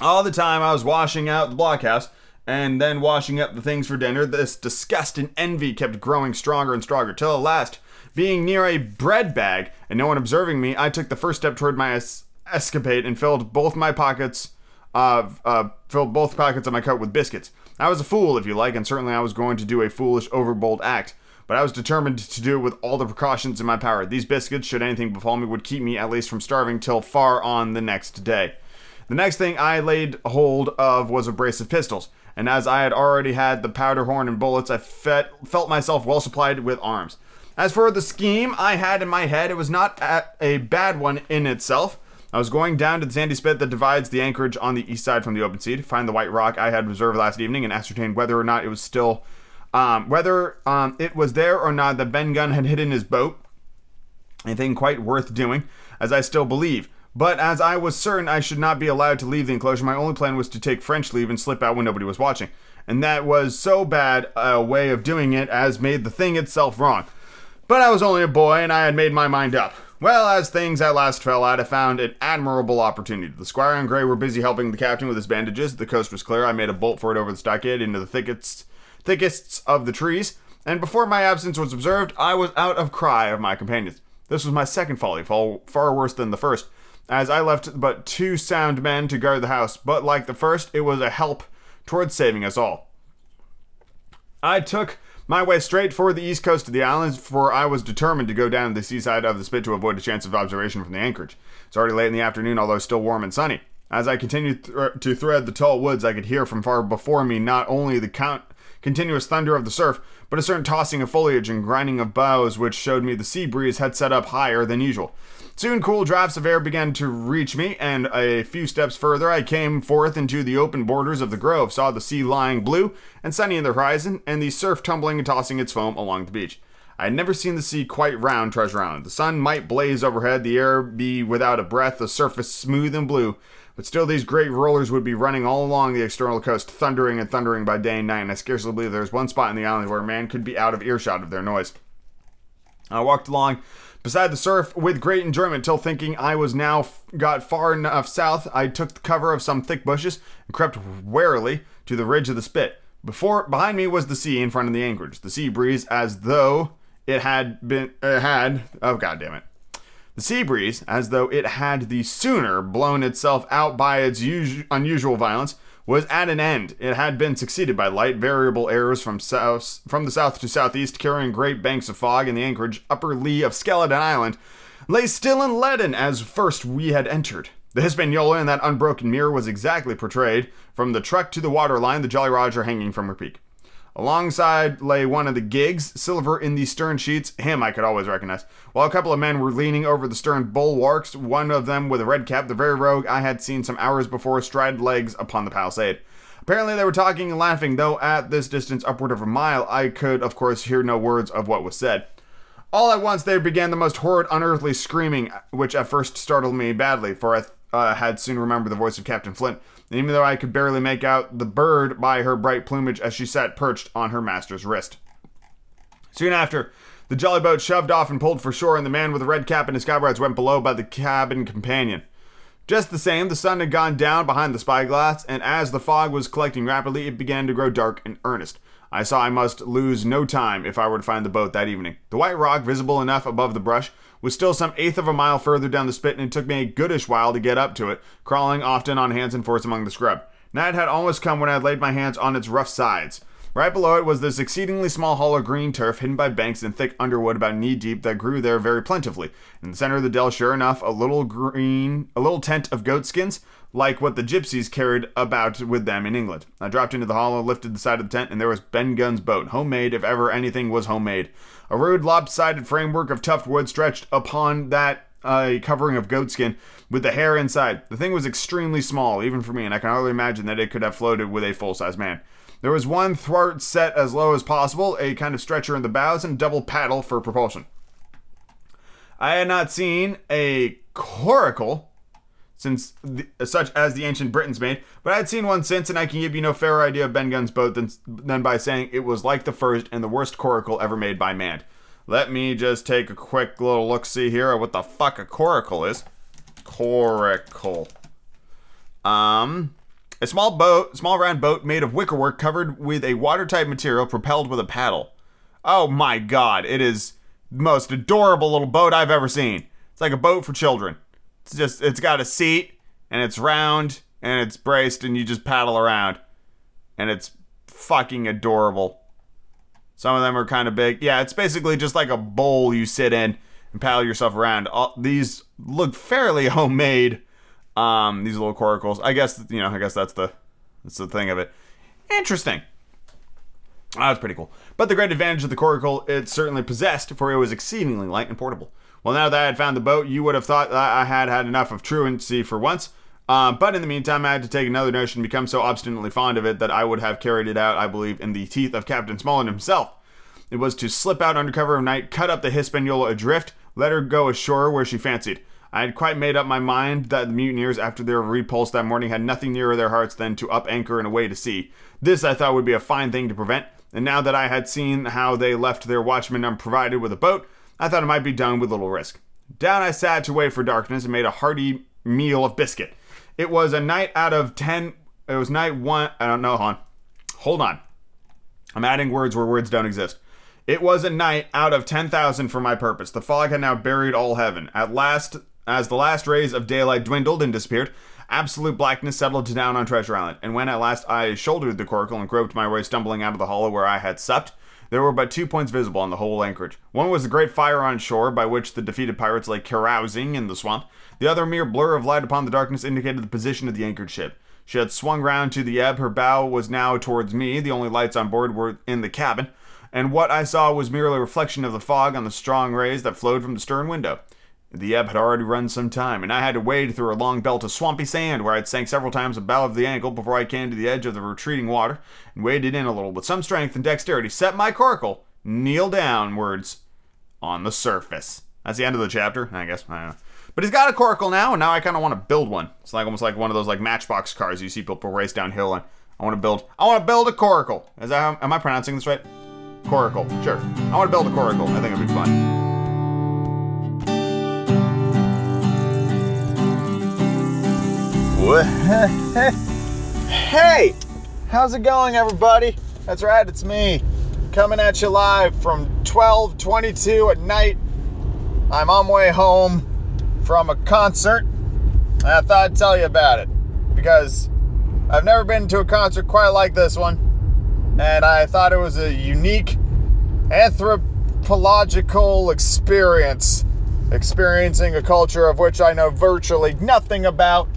[0.00, 2.08] All the time I was washing out the blockhouse
[2.46, 6.72] and then washing up the things for dinner, this disgust and envy kept growing stronger
[6.72, 7.80] and stronger till at last,
[8.16, 11.56] being near a bread bag and no one observing me, I took the first step
[11.56, 14.50] toward my es- escapade and filled both my pockets
[14.94, 17.52] of uh, filled both pockets of my coat with biscuits.
[17.78, 19.90] I was a fool, if you like, and certainly I was going to do a
[19.90, 21.14] foolish, overbold act.
[21.46, 24.04] But I was determined to do it with all the precautions in my power.
[24.04, 27.40] These biscuits, should anything befall me, would keep me at least from starving till far
[27.42, 28.54] on the next day.
[29.08, 32.82] The next thing I laid hold of was a brace of pistols, and as I
[32.82, 37.18] had already had the powder horn and bullets, I felt myself well supplied with arms.
[37.56, 39.98] As for the scheme I had in my head, it was not
[40.42, 41.98] a bad one in itself.
[42.30, 45.04] I was going down to the sandy spit that divides the anchorage on the east
[45.04, 47.64] side from the open sea to find the white rock I had reserved last evening
[47.64, 49.24] and ascertain whether or not it was still,
[49.72, 53.38] um, whether um, it was there or not that Ben Gunn had hidden his boat.
[54.44, 55.62] Anything quite worth doing,
[55.98, 56.90] as I still believe.
[57.14, 59.94] But as I was certain I should not be allowed to leave the enclosure, my
[59.94, 62.50] only plan was to take French leave and slip out when nobody was watching.
[62.86, 66.78] And that was so bad a way of doing it as made the thing itself
[66.78, 67.06] wrong.
[67.68, 69.74] But I was only a boy and I had made my mind up.
[69.98, 73.32] Well, as things at last fell out, I found an admirable opportunity.
[73.36, 75.76] The squire and Gray were busy helping the captain with his bandages.
[75.76, 76.44] The coast was clear.
[76.44, 78.66] I made a bolt for it over the stockade into the thickets,
[79.02, 83.28] thickest of the trees, and before my absence was observed, I was out of cry
[83.28, 84.02] of my companions.
[84.28, 86.66] This was my second folly, far worse than the first,
[87.08, 90.70] as I left but two sound men to guard the house, but like the first,
[90.74, 91.44] it was a help
[91.86, 92.90] towards saving us all.
[94.42, 97.82] I took my way straight for the east coast of the islands, for I was
[97.82, 100.34] determined to go down to the seaside of the spit to avoid a chance of
[100.34, 101.36] observation from the anchorage.
[101.66, 103.60] It's already late in the afternoon, although still warm and sunny.
[103.90, 107.24] As I continued th- to thread the tall woods, I could hear from far before
[107.24, 108.42] me not only the count-
[108.82, 112.58] continuous thunder of the surf, but a certain tossing of foliage and grinding of boughs,
[112.58, 115.14] which showed me the sea breeze had set up higher than usual.
[115.58, 119.42] Soon cool draughts of air began to reach me, and a few steps further I
[119.42, 122.92] came forth into the open borders of the grove, saw the sea lying blue
[123.22, 126.30] and sunny in the horizon, and the surf tumbling and tossing its foam along the
[126.30, 126.60] beach.
[126.98, 129.06] I had never seen the sea quite round Treasure Island.
[129.06, 133.08] The sun might blaze overhead, the air be without a breath, the surface smooth and
[133.08, 133.36] blue,
[133.76, 137.30] but still these great rollers would be running all along the external coast, thundering and
[137.30, 139.64] thundering by day and night, and I scarcely believe there was one spot in the
[139.64, 141.72] island where a man could be out of earshot of their noise.
[142.90, 143.62] I walked along
[144.06, 148.06] beside the surf with great enjoyment till thinking I was now f- got far enough
[148.06, 152.28] south, I took the cover of some thick bushes and crept warily to the ridge
[152.28, 152.80] of the spit.
[153.04, 155.18] Before behind me was the sea in front of the anchorage.
[155.18, 156.74] The sea breeze as though
[157.08, 159.42] it had been uh, had oh god damn it.
[160.14, 164.62] The sea breeze, as though it had the sooner blown itself out by its us-
[164.70, 166.74] unusual violence, was at an end.
[166.80, 170.98] It had been succeeded by light, variable airs from south, from the south to southeast,
[170.98, 174.36] carrying great banks of fog, and the anchorage upper lee of Skeleton Island
[174.88, 177.50] lay still and leaden as first we had entered.
[177.74, 182.02] The Hispaniola in that unbroken mirror was exactly portrayed, from the truck to the waterline,
[182.02, 183.38] the Jolly Roger hanging from her peak.
[183.98, 188.06] Alongside lay one of the gigs, silver in the stern sheets, him I could always
[188.06, 191.88] recognize, while a couple of men were leaning over the stern bulwarks, one of them
[191.88, 195.16] with a red cap, the very rogue I had seen some hours before stride legs
[195.18, 196.00] upon the palisade.
[196.42, 199.88] Apparently they were talking and laughing, though at this distance upward of a mile I
[199.88, 202.06] could, of course, hear no words of what was said.
[202.74, 206.74] All at once there began the most horrid, unearthly screaming, which at first startled me
[206.74, 209.58] badly, for I uh, had soon remembered the voice of Captain Flint
[209.90, 213.26] even though I could barely make out the bird by her bright plumage as she
[213.26, 214.96] sat perched on her master's wrist.
[216.10, 216.72] Soon after,
[217.08, 219.46] the jolly boat shoved off and pulled for shore, and the man with the red
[219.46, 222.02] cap and his comrades went below by the cabin companion.
[222.66, 226.10] Just the same, the sun had gone down behind the spyglass, and as the fog
[226.10, 228.58] was collecting rapidly, it began to grow dark in earnest.
[228.90, 231.68] I saw I must lose no time if I were to find the boat that
[231.68, 231.96] evening.
[232.10, 235.38] The white rock, visible enough above the brush, was still some eighth of a mile
[235.38, 237.90] further down the spit, and it took me a goodish while to get up to
[237.90, 240.22] it, crawling often on hands and forth among the scrub.
[240.52, 243.20] Night had almost come when I had laid my hands on its rough sides.
[243.56, 246.94] Right below it was this exceedingly small hollow green turf hidden by banks and thick
[247.00, 249.30] underwood about knee deep that grew there very plentifully.
[249.62, 252.84] In the center of the dell, sure enough, a little green, a little tent of
[252.84, 253.40] goatskins,
[253.76, 256.46] like what the gypsies carried about with them in England.
[256.62, 258.94] I dropped into the hollow, lifted the side of the tent, and there was Ben
[258.94, 261.28] Gunn's boat, homemade if ever anything was homemade.
[261.68, 266.56] A rude, lopsided framework of tough wood stretched upon that a covering of goatskin
[266.90, 267.82] with the hair inside.
[267.90, 270.70] The thing was extremely small, even for me, and I can hardly imagine that it
[270.70, 272.22] could have floated with a full size man.
[272.62, 275.90] There was one thwart set as low as possible, a kind of stretcher in the
[275.90, 277.66] bows, and double paddle for propulsion.
[279.20, 281.88] I had not seen a coracle
[282.56, 285.98] since the, such as the ancient Britons made, but I had seen one since, and
[285.98, 288.90] I can give you no fairer idea of Ben Gunn's boat than, than by saying
[288.92, 291.62] it was like the first and the worst coracle ever made by man.
[292.06, 295.24] Let me just take a quick little look see here at what the fuck a
[295.24, 296.04] coracle is.
[296.64, 297.88] Coracle.
[299.04, 299.74] Um,
[300.20, 304.48] a small boat, small round boat made of wickerwork covered with a watertight material propelled
[304.48, 305.12] with a paddle.
[305.64, 307.14] Oh my god, it is
[307.50, 309.66] the most adorable little boat I've ever seen.
[309.92, 310.96] It's like a boat for children.
[311.46, 312.72] It's just it's got a seat
[313.08, 316.18] and it's round and it's braced and you just paddle around.
[316.98, 317.30] And it's
[317.68, 319.00] fucking adorable.
[319.94, 321.02] Some of them are kind of big.
[321.02, 323.38] Yeah, it's basically just like a bowl you sit in
[323.70, 324.66] and paddle yourself around.
[324.66, 327.22] All, these look fairly homemade
[327.76, 328.98] um, these little coracles.
[329.00, 329.68] I guess you know.
[329.68, 330.32] I guess that's the
[330.82, 331.52] that's the thing of it.
[332.10, 332.62] Interesting.
[333.96, 334.50] That's pretty cool.
[334.76, 338.28] But the great advantage of the coracle it certainly possessed, for it was exceedingly light
[338.28, 338.72] and portable.
[339.06, 341.28] Well, now that I had found the boat, you would have thought that I had
[341.28, 342.88] had enough of truancy for once.
[343.28, 346.10] Uh, but in the meantime, I had to take another notion, and become so obstinately
[346.10, 348.74] fond of it that I would have carried it out, I believe, in the teeth
[348.74, 349.92] of Captain Smollett himself.
[350.50, 353.92] It was to slip out under cover of night, cut up the Hispaniola adrift, let
[353.92, 355.40] her go ashore where she fancied.
[355.72, 359.10] I had quite made up my mind that the mutineers, after their repulse that morning,
[359.10, 361.70] had nothing nearer their hearts than to up anchor and away to sea.
[362.02, 364.68] This I thought would be a fine thing to prevent, and now that I had
[364.68, 368.32] seen how they left their watchmen unprovided with a boat, I thought it might be
[368.32, 369.20] done with little risk.
[369.58, 372.94] Down I sat to wait for darkness and made a hearty meal of biscuit.
[373.38, 374.94] It was a night out of ten.
[375.28, 376.10] It was night one.
[376.18, 376.78] I don't know, hon.
[377.38, 377.80] Hold on.
[378.74, 380.18] I'm adding words where words don't exist.
[380.66, 383.12] It was a night out of 10,000 for my purpose.
[383.12, 384.68] The fog had now buried all heaven.
[384.74, 385.36] At last,
[385.66, 387.92] as the last rays of daylight dwindled and disappeared,
[388.28, 392.18] absolute blackness settled down on Treasure Island, and when at last I shouldered the coracle
[392.18, 394.52] and groped my way stumbling out of the hollow where I had supped,
[394.90, 396.78] there were but two points visible on the whole anchorage.
[396.92, 400.46] One was the great fire on shore by which the defeated pirates lay carousing in
[400.46, 400.86] the swamp.
[401.18, 403.84] The other a mere blur of light upon the darkness indicated the position of the
[403.84, 404.38] anchored ship.
[404.64, 407.88] She had swung round to the ebb, her bow was now towards me, the only
[407.88, 409.48] lights on board were in the cabin,
[409.92, 413.04] and what I saw was merely a reflection of the fog on the strong rays
[413.04, 414.18] that flowed from the stern window.
[414.78, 417.40] The ebb had already run some time, and I had to wade through a long
[417.40, 420.70] belt of swampy sand where I'd sank several times above the ankle before I came
[420.70, 421.98] to the edge of the retreating water
[422.34, 426.80] and waded in a little with some strength and dexterity, set my coracle, kneel downwards
[427.40, 428.42] on the surface.
[428.64, 429.84] That's the end of the chapter, I guess.
[429.88, 430.14] I.
[430.54, 432.70] But he's got a coracle now, and now I kind of want to build one.
[432.82, 435.74] It's like almost like one of those like Matchbox cars you see people race downhill,
[435.74, 435.84] and
[436.18, 436.64] I want to build.
[436.78, 437.84] I want to build a coracle.
[438.00, 439.20] Is that am I pronouncing this right?
[439.84, 440.28] Coracle.
[440.42, 440.58] Sure.
[440.92, 441.68] I want to build a coracle.
[441.68, 442.65] I think it'd be fun.
[450.28, 450.94] Hey,
[451.48, 452.74] how's it going, everybody?
[453.04, 454.02] That's right, it's me
[454.52, 457.76] coming at you live from 12:22 at night.
[458.72, 459.86] I'm on my way home
[460.42, 463.48] from a concert, and I thought I'd tell you about it
[463.94, 464.48] because
[465.10, 467.18] I've never been to a concert quite like this one,
[468.00, 469.76] and I thought it was a unique
[470.50, 473.66] anthropological experience,
[474.12, 477.68] experiencing a culture of which I know virtually nothing about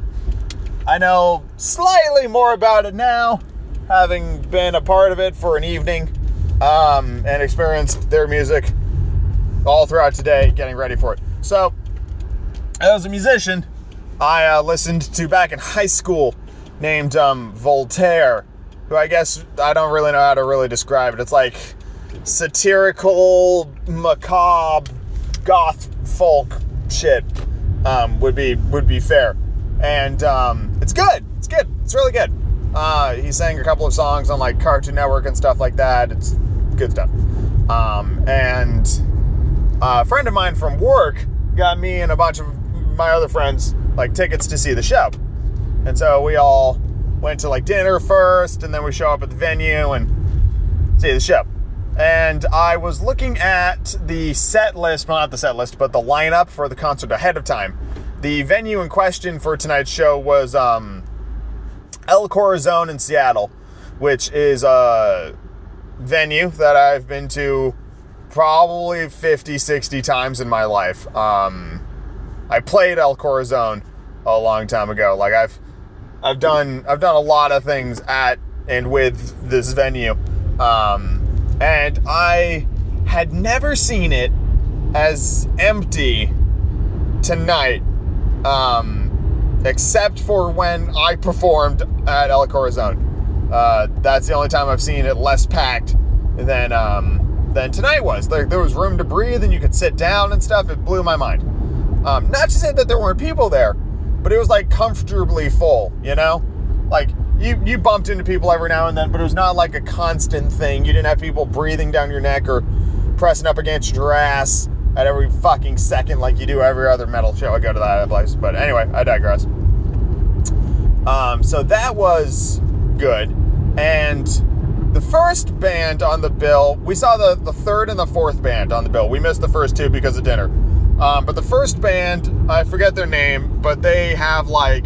[0.89, 3.41] I know slightly more about it now,
[3.87, 6.09] having been a part of it for an evening
[6.63, 8.71] um, and experienced their music
[9.67, 11.19] all throughout today, getting ready for it.
[11.41, 11.75] So,
[12.81, 13.67] as a musician,
[14.19, 16.33] I uh, listened to back in high school
[16.79, 18.43] named um, Voltaire,
[18.87, 21.19] who I guess I don't really know how to really describe it.
[21.19, 21.55] It's like
[22.23, 24.91] satirical, macabre,
[25.43, 27.23] goth folk shit
[27.85, 29.35] um, would be would be fair
[29.81, 31.25] and um, it's good.
[31.37, 31.67] It's good.
[31.83, 32.31] It's really good.
[32.75, 36.11] Uh, he sang a couple of songs on like Cartoon Network and stuff like that.
[36.11, 36.33] It's
[36.75, 37.09] good stuff.
[37.69, 38.87] Um, and
[39.81, 42.47] a friend of mine from work got me and a bunch of
[42.95, 45.09] my other friends like tickets to see the show.
[45.85, 46.79] And so we all
[47.21, 50.09] went to like dinner first, and then we show up at the venue and
[51.01, 51.45] see the show.
[51.97, 56.01] And I was looking at the set list, well, not the set list, but the
[56.01, 57.77] lineup for the concert ahead of time.
[58.21, 61.03] The venue in question for tonight's show was um,
[62.07, 63.49] El Corazon in Seattle,
[63.99, 65.37] which is a
[65.99, 67.73] venue that I've been to
[68.29, 71.07] probably 50, 60 times in my life.
[71.15, 71.85] Um,
[72.49, 73.83] I played El Corazon
[74.25, 75.15] a long time ago.
[75.17, 75.57] Like I've
[76.21, 80.11] I've done I've done a lot of things at and with this venue.
[80.59, 81.25] Um,
[81.61, 82.67] and I
[83.05, 84.31] had never seen it
[84.93, 86.33] as empty
[87.21, 87.81] tonight,
[88.45, 93.05] um, except for when I performed at El Corazon.
[93.51, 95.95] Uh, that's the only time I've seen it less packed
[96.37, 98.29] than um, than tonight was.
[98.29, 100.69] Like there was room to breathe and you could sit down and stuff.
[100.69, 101.41] It blew my mind.
[102.05, 105.91] Um, not to say that there weren't people there, but it was like comfortably full.
[106.03, 106.43] You know,
[106.89, 109.73] like you you bumped into people every now and then, but it was not like
[109.75, 110.85] a constant thing.
[110.85, 112.63] You didn't have people breathing down your neck or
[113.17, 117.35] pressing up against your ass at every fucking second like you do every other metal
[117.35, 118.35] show I go to that place.
[118.35, 119.45] But anyway, I digress.
[121.05, 122.59] Um, so that was
[122.97, 123.29] good.
[123.77, 124.27] And
[124.93, 128.73] the first band on the bill, we saw the, the third and the fourth band
[128.73, 129.09] on the bill.
[129.09, 130.45] We missed the first two because of dinner.
[130.99, 134.85] Um, but the first band, I forget their name, but they have like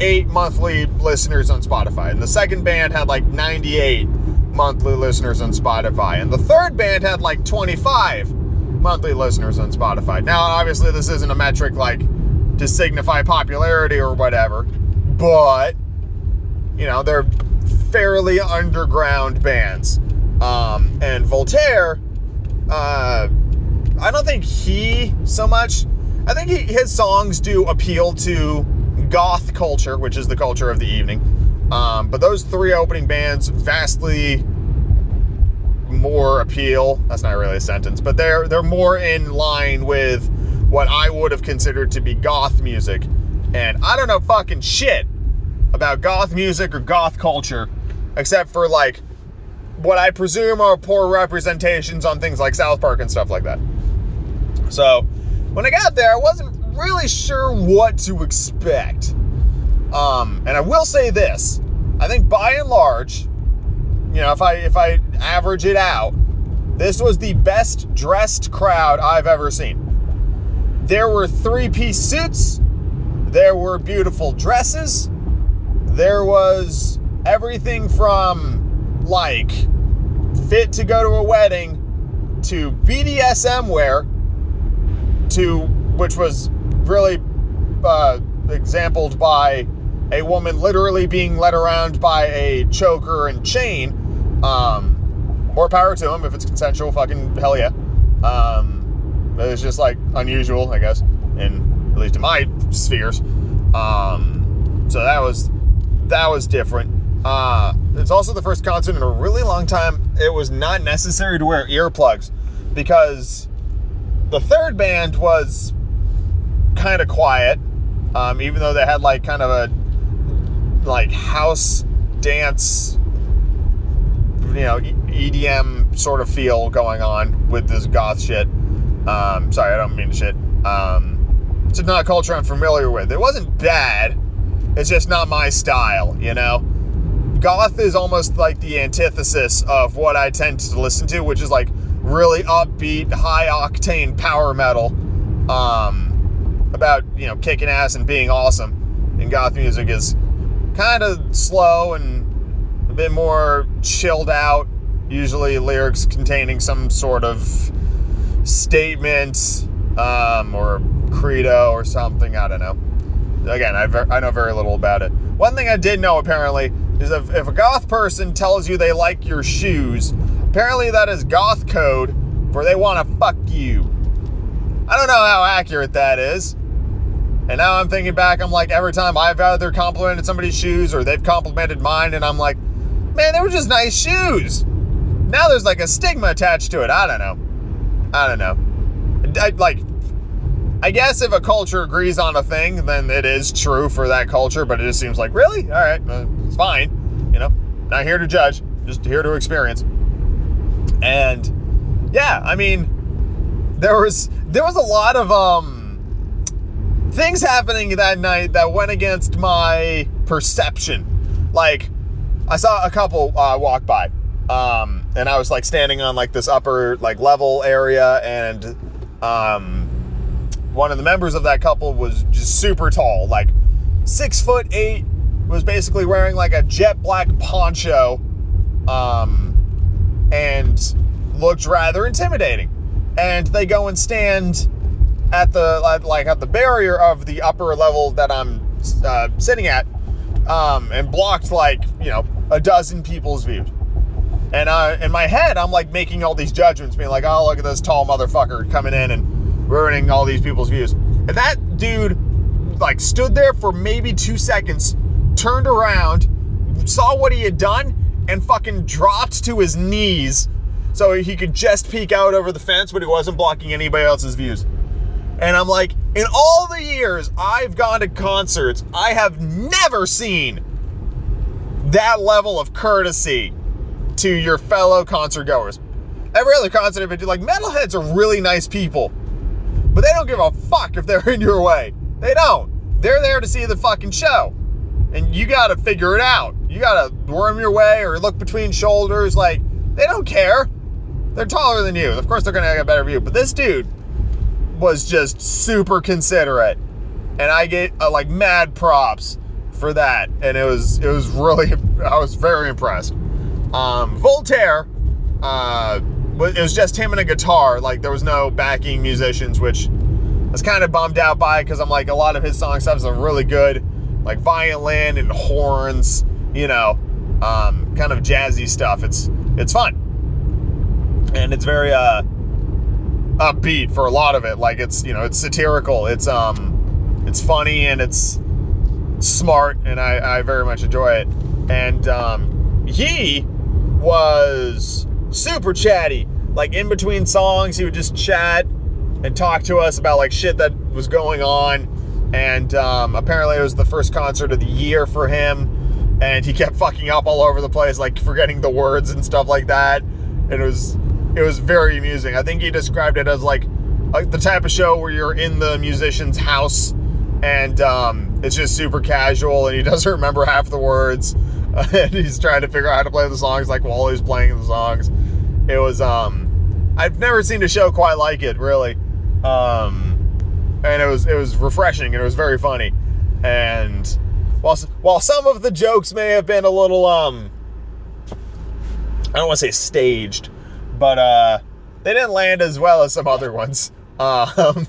[0.00, 2.10] eight monthly listeners on Spotify.
[2.10, 4.08] And the second band had like 98
[4.54, 6.22] monthly listeners on Spotify.
[6.22, 8.43] And the third band had like 25
[8.84, 10.22] monthly listeners on Spotify.
[10.22, 12.00] Now, obviously, this isn't a metric like
[12.58, 15.74] to signify popularity or whatever, but
[16.76, 17.24] you know, they're
[17.90, 19.98] fairly underground bands.
[20.42, 21.98] Um, and Voltaire,
[22.70, 23.28] uh,
[24.00, 25.86] I don't think he so much.
[26.26, 28.66] I think he, his songs do appeal to
[29.08, 31.22] goth culture, which is the culture of the evening.
[31.72, 34.44] Um, but those three opening bands vastly
[35.94, 36.96] more appeal.
[37.08, 40.28] That's not really a sentence, but they're they're more in line with
[40.68, 43.04] what I would have considered to be goth music.
[43.54, 45.06] And I don't know fucking shit
[45.72, 47.68] about goth music or goth culture,
[48.16, 49.00] except for like
[49.78, 53.58] what I presume are poor representations on things like South Park and stuff like that.
[54.70, 55.02] So
[55.52, 59.14] when I got there, I wasn't really sure what to expect.
[59.92, 61.60] Um, and I will say this:
[62.00, 63.26] I think by and large,
[64.14, 66.14] you know, if I if I average it out,
[66.78, 69.80] this was the best dressed crowd I've ever seen.
[70.84, 72.60] There were three-piece suits,
[73.26, 75.10] there were beautiful dresses,
[75.86, 79.50] there was everything from like
[80.48, 84.06] fit to go to a wedding to BDSM wear
[85.30, 85.60] to
[85.96, 86.50] which was
[86.84, 87.20] really
[87.82, 89.66] uh, exampled by
[90.12, 93.92] a woman literally being led around by a choker and chain.
[94.44, 96.92] Um, more power to him if it's consensual.
[96.92, 97.70] Fucking hell yeah.
[98.22, 101.00] Um, it's just like unusual, I guess,
[101.38, 103.20] in at least in my spheres.
[103.74, 105.50] Um, so that was
[106.06, 106.90] that was different.
[107.24, 110.10] Uh, it's also the first concert in a really long time.
[110.20, 112.30] It was not necessary to wear earplugs
[112.74, 113.48] because
[114.30, 115.72] the third band was
[116.76, 117.58] kind of quiet,
[118.14, 121.84] um, even though they had like kind of a like house
[122.20, 122.98] dance,
[124.54, 128.46] you know, EDM sort of feel going on with this goth shit.
[129.06, 130.34] Um, sorry, I don't mean shit.
[130.64, 133.10] Um, it's not a culture I'm familiar with.
[133.12, 134.18] It wasn't bad.
[134.76, 136.60] It's just not my style, you know.
[137.40, 141.50] Goth is almost like the antithesis of what I tend to listen to, which is
[141.50, 141.68] like
[142.00, 144.86] really upbeat, high octane power metal.
[145.50, 146.14] Um,
[146.74, 148.72] about you know kicking ass and being awesome.
[149.20, 150.14] And goth music is
[150.74, 152.23] kind of slow and
[152.94, 154.68] a bit more chilled out.
[155.10, 157.42] Usually lyrics containing some sort of
[158.44, 159.66] statement
[159.98, 160.80] um, or
[161.10, 162.36] credo or something.
[162.36, 163.50] I don't know.
[163.52, 165.10] Again, I, ver- I know very little about it.
[165.36, 168.92] One thing I did know apparently is if, if a goth person tells you they
[168.92, 170.14] like your shoes,
[170.48, 172.14] apparently that is goth code
[172.52, 173.80] for they want to fuck you.
[174.86, 176.52] I don't know how accurate that is.
[177.48, 181.02] And now I'm thinking back, I'm like, every time I've either complimented somebody's shoes or
[181.02, 182.56] they've complimented mine, and I'm like,
[183.14, 184.64] man, they were just nice shoes.
[184.64, 186.90] Now there's like a stigma attached to it.
[186.90, 188.10] I don't know.
[188.16, 189.40] I don't know.
[189.40, 189.78] I, like,
[190.82, 194.28] I guess if a culture agrees on a thing, then it is true for that
[194.28, 195.64] culture, but it just seems like, really?
[195.64, 197.30] All right, uh, it's fine.
[197.32, 197.48] You know,
[197.88, 199.82] not here to judge, just here to experience.
[201.02, 202.88] And yeah, I mean,
[203.78, 206.44] there was there was a lot of um
[207.12, 211.50] things happening that night that went against my perception.
[211.52, 211.88] Like,
[212.46, 214.10] I saw a couple uh, walk by,
[214.50, 218.76] um, and I was like standing on like this upper like level area, and
[219.22, 219.88] um,
[220.74, 223.48] one of the members of that couple was just super tall, like
[224.04, 225.06] six foot eight,
[225.48, 228.20] was basically wearing like a jet black poncho,
[228.88, 230.94] um, and
[231.34, 232.70] looked rather intimidating.
[233.16, 234.68] And they go and stand
[235.32, 238.60] at the like at the barrier of the upper level that I'm
[239.02, 239.86] uh, sitting at,
[240.46, 243.68] um, and blocked like you know a dozen people's views.
[244.52, 247.58] And I, in my head, I'm like making all these judgments, being like, "Oh, look
[247.58, 252.18] at this tall motherfucker coming in and ruining all these people's views." And that dude
[252.80, 254.96] like stood there for maybe two seconds,
[255.36, 256.28] turned around,
[256.84, 257.94] saw what he had done,
[258.28, 260.48] and fucking dropped to his knees
[260.92, 264.36] so he could just peek out over the fence, but he wasn't blocking anybody else's
[264.36, 264.64] views.
[265.40, 270.64] And I'm like, in all the years I've gone to concerts, I have never seen
[271.94, 273.52] that level of courtesy
[274.16, 275.78] to your fellow concert goers.
[276.34, 279.10] Every other concert I've been to, like, metalheads are really nice people,
[279.94, 281.94] but they don't give a fuck if they're in your way.
[282.18, 283.00] They don't.
[283.00, 284.52] They're there to see the fucking show.
[285.12, 286.56] And you gotta figure it out.
[286.68, 289.36] You gotta worm your way or look between shoulders.
[289.36, 289.62] Like,
[289.94, 290.68] they don't care.
[291.34, 292.10] They're taller than you.
[292.10, 293.20] Of course, they're gonna have a better view.
[293.20, 293.86] But this dude
[294.80, 296.76] was just super considerate,
[297.38, 299.38] and I get uh, like mad props
[299.74, 300.30] for that.
[300.40, 301.72] And it was it was really
[302.04, 303.12] I was very impressed.
[303.72, 304.86] Um, Voltaire,
[305.42, 306.00] uh,
[306.40, 307.80] it was just him and a guitar.
[307.80, 311.80] Like there was no backing musicians, which I was kind of bummed out by because
[311.80, 313.84] I'm like a lot of his songs have some really good
[314.24, 316.98] like violin and horns, you know,
[317.42, 319.02] um, kind of jazzy stuff.
[319.02, 320.00] It's it's fun
[321.34, 322.22] and it's very uh
[323.36, 324.58] upbeat for a lot of it.
[324.58, 326.06] Like it's you know it's satirical.
[326.06, 328.38] It's um it's funny and it's
[329.20, 331.28] smart, and I I very much enjoy it.
[331.68, 333.44] And um, he
[334.00, 336.28] was super chatty.
[336.54, 338.66] Like in between songs, he would just chat
[339.24, 341.88] and talk to us about like shit that was going on.
[342.34, 346.52] And um, apparently, it was the first concert of the year for him, and he
[346.52, 350.02] kept fucking up all over the place, like forgetting the words and stuff like that.
[350.02, 350.96] And it was
[351.36, 352.36] it was very amusing.
[352.36, 353.64] I think he described it as like
[354.12, 356.94] like the type of show where you're in the musician's house
[357.44, 361.32] and um, it's just super casual and he doesn't remember half the words
[361.92, 364.56] and he's trying to figure out how to play the songs like while he's playing
[364.56, 365.10] the songs.
[365.68, 368.96] It was um I've never seen a show quite like it really.
[369.44, 372.92] Um and it was it was refreshing and it was very funny.
[373.42, 374.06] And
[374.62, 377.50] while while some of the jokes may have been a little um
[379.34, 380.48] I don't want to say staged,
[380.96, 381.58] but uh,
[382.04, 383.92] they didn't land as well as some other ones.
[384.16, 384.86] Um,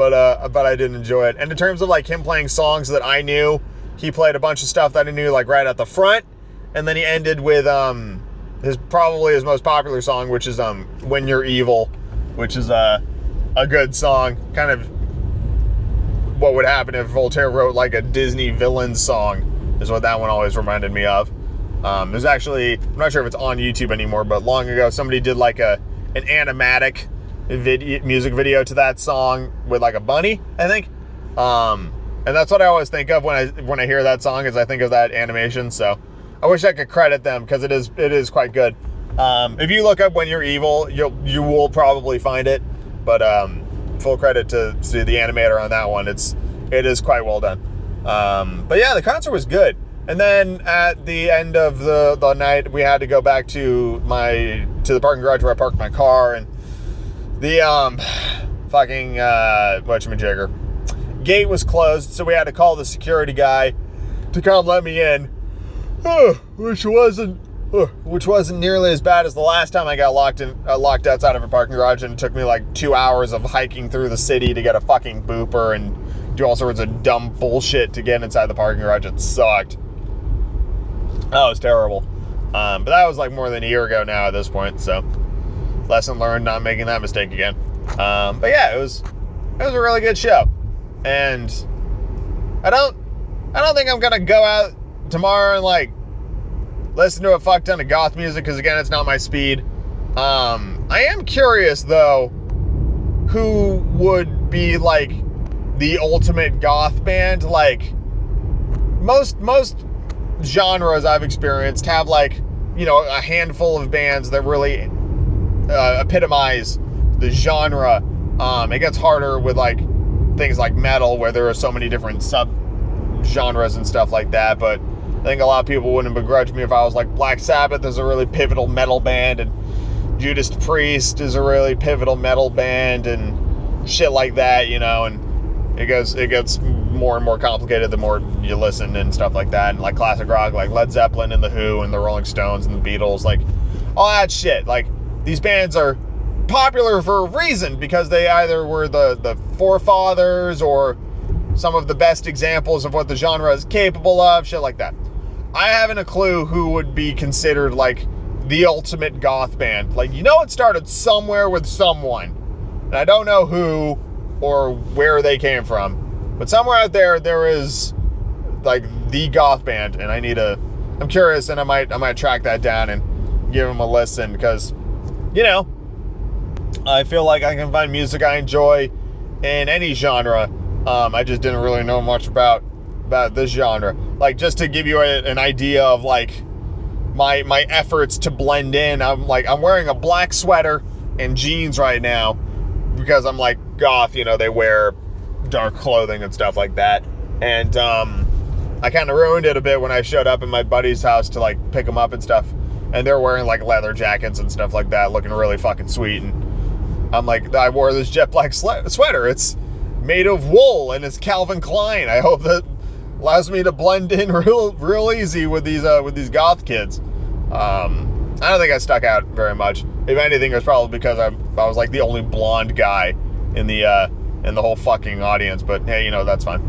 [0.00, 1.36] but uh, but I did enjoy it.
[1.38, 3.60] And in terms of like him playing songs that I knew,
[3.98, 6.24] he played a bunch of stuff that I knew like right at the front,
[6.74, 8.22] and then he ended with um
[8.62, 11.90] his probably his most popular song, which is um "When You're Evil,"
[12.36, 13.00] which is a uh,
[13.58, 14.38] a good song.
[14.54, 14.88] Kind of
[16.40, 20.30] what would happen if Voltaire wrote like a Disney villain song is what that one
[20.30, 21.30] always reminded me of.
[21.84, 25.20] Um, there's actually, I'm not sure if it's on YouTube anymore, but long ago somebody
[25.20, 25.78] did like a
[26.14, 27.06] an animatic
[27.56, 30.88] video, music video to that song with like a bunny, I think.
[31.36, 31.92] Um,
[32.26, 34.56] and that's what I always think of when I when I hear that song is
[34.56, 35.70] I think of that animation.
[35.70, 35.98] So
[36.42, 38.76] I wish I could credit them because it is it is quite good.
[39.18, 42.62] Um, if you look up when you're evil, you'll you will probably find it.
[43.04, 43.66] But um,
[44.00, 46.08] full credit to, to the animator on that one.
[46.08, 46.34] It's
[46.70, 47.60] it is quite well done.
[48.04, 49.76] Um, but yeah, the concert was good.
[50.08, 54.00] And then at the end of the, the night, we had to go back to
[54.00, 56.46] my to the parking garage where I parked my car, and
[57.40, 57.98] the um
[58.68, 63.74] fucking uh whatchamajigger gate was closed, so we had to call the security guy
[64.32, 65.26] to come let me in,
[66.56, 67.38] which wasn't
[68.04, 71.06] which wasn't nearly as bad as the last time I got locked in uh, locked
[71.06, 74.08] outside of a parking garage, and it took me like two hours of hiking through
[74.08, 75.96] the city to get a fucking booper and
[76.36, 79.04] do all sorts of dumb bullshit to get inside the parking garage.
[79.04, 79.76] It sucked.
[81.30, 82.04] That was terrible.
[82.54, 84.80] Um, but that was like more than a year ago now at this point.
[84.80, 85.02] So
[85.90, 87.54] lesson learned, not making that mistake again.
[87.98, 89.02] Um, but yeah, it was
[89.58, 90.48] it was a really good show,
[91.04, 91.52] and
[92.62, 92.96] I don't
[93.54, 94.72] I don't think I'm gonna go out
[95.10, 95.92] tomorrow and like
[96.94, 99.60] listen to a fuck ton of goth music because again, it's not my speed.
[100.16, 102.28] Um, I am curious though,
[103.28, 105.12] who would be like
[105.78, 107.42] the ultimate goth band?
[107.42, 107.92] Like
[109.00, 109.84] most most
[110.42, 112.40] genres I've experienced have like,
[112.76, 114.90] you know, a handful of bands that really
[115.68, 116.78] uh, epitomize
[117.18, 118.02] the genre.
[118.38, 119.78] Um, it gets harder with like
[120.36, 122.48] things like metal where there are so many different sub
[123.24, 124.58] genres and stuff like that.
[124.58, 124.80] But
[125.20, 127.84] I think a lot of people wouldn't begrudge me if I was like Black Sabbath
[127.84, 129.52] is a really pivotal metal band and
[130.20, 135.78] Judas Priest is a really pivotal metal band and shit like that, you know, and
[135.78, 139.50] it goes it gets more and more complicated the more you listen and stuff like
[139.50, 139.70] that.
[139.70, 142.82] And like classic rock, like Led Zeppelin and The Who and the Rolling Stones and
[142.82, 143.40] the Beatles, like
[143.96, 144.66] all that shit.
[144.66, 144.86] Like
[145.24, 145.96] these bands are
[146.48, 150.96] popular for a reason because they either were the, the forefathers or
[151.54, 154.94] some of the best examples of what the genre is capable of, shit like that.
[155.54, 158.06] I haven't a clue who would be considered like
[158.46, 159.94] the ultimate goth band.
[159.94, 162.36] Like, you know, it started somewhere with someone,
[162.86, 163.98] and I don't know who,
[164.40, 167.94] or where they came from, but somewhere out there there is
[168.62, 170.58] like the goth band, and I need a.
[171.00, 174.32] I'm curious, and I might I might track that down and give them a listen
[174.32, 174.72] because,
[175.34, 175.66] you know,
[176.86, 178.90] I feel like I can find music I enjoy
[179.42, 180.44] in any genre.
[180.86, 182.62] Um, I just didn't really know much about
[183.04, 183.92] about this genre.
[184.18, 186.42] Like just to give you a, an idea of like
[187.14, 189.02] my my efforts to blend in.
[189.02, 190.82] I'm like I'm wearing a black sweater
[191.18, 192.34] and jeans right now
[192.96, 194.14] because I'm like goth.
[194.14, 194.92] You know, they wear
[195.48, 197.04] dark clothing and stuff like that.
[197.42, 198.26] And um,
[198.82, 201.28] I kind of ruined it a bit when I showed up in my buddy's house
[201.30, 202.46] to like pick him up and stuff.
[202.92, 206.22] And they're wearing like leather jackets and stuff like that, looking really fucking sweet.
[206.22, 209.28] And I'm like, I wore this jet black sweater.
[209.28, 209.56] It's
[210.02, 212.08] made of wool and it's Calvin Klein.
[212.08, 212.64] I hope that
[213.20, 216.98] allows me to blend in real real easy with these uh, with these goth kids.
[217.52, 219.84] Um, I don't think I stuck out very much.
[220.06, 221.26] If anything, it was probably because I
[221.60, 223.14] I was like the only blonde guy
[223.54, 224.08] in the uh,
[224.44, 225.62] in the whole fucking audience.
[225.62, 226.60] But hey, you know that's fine.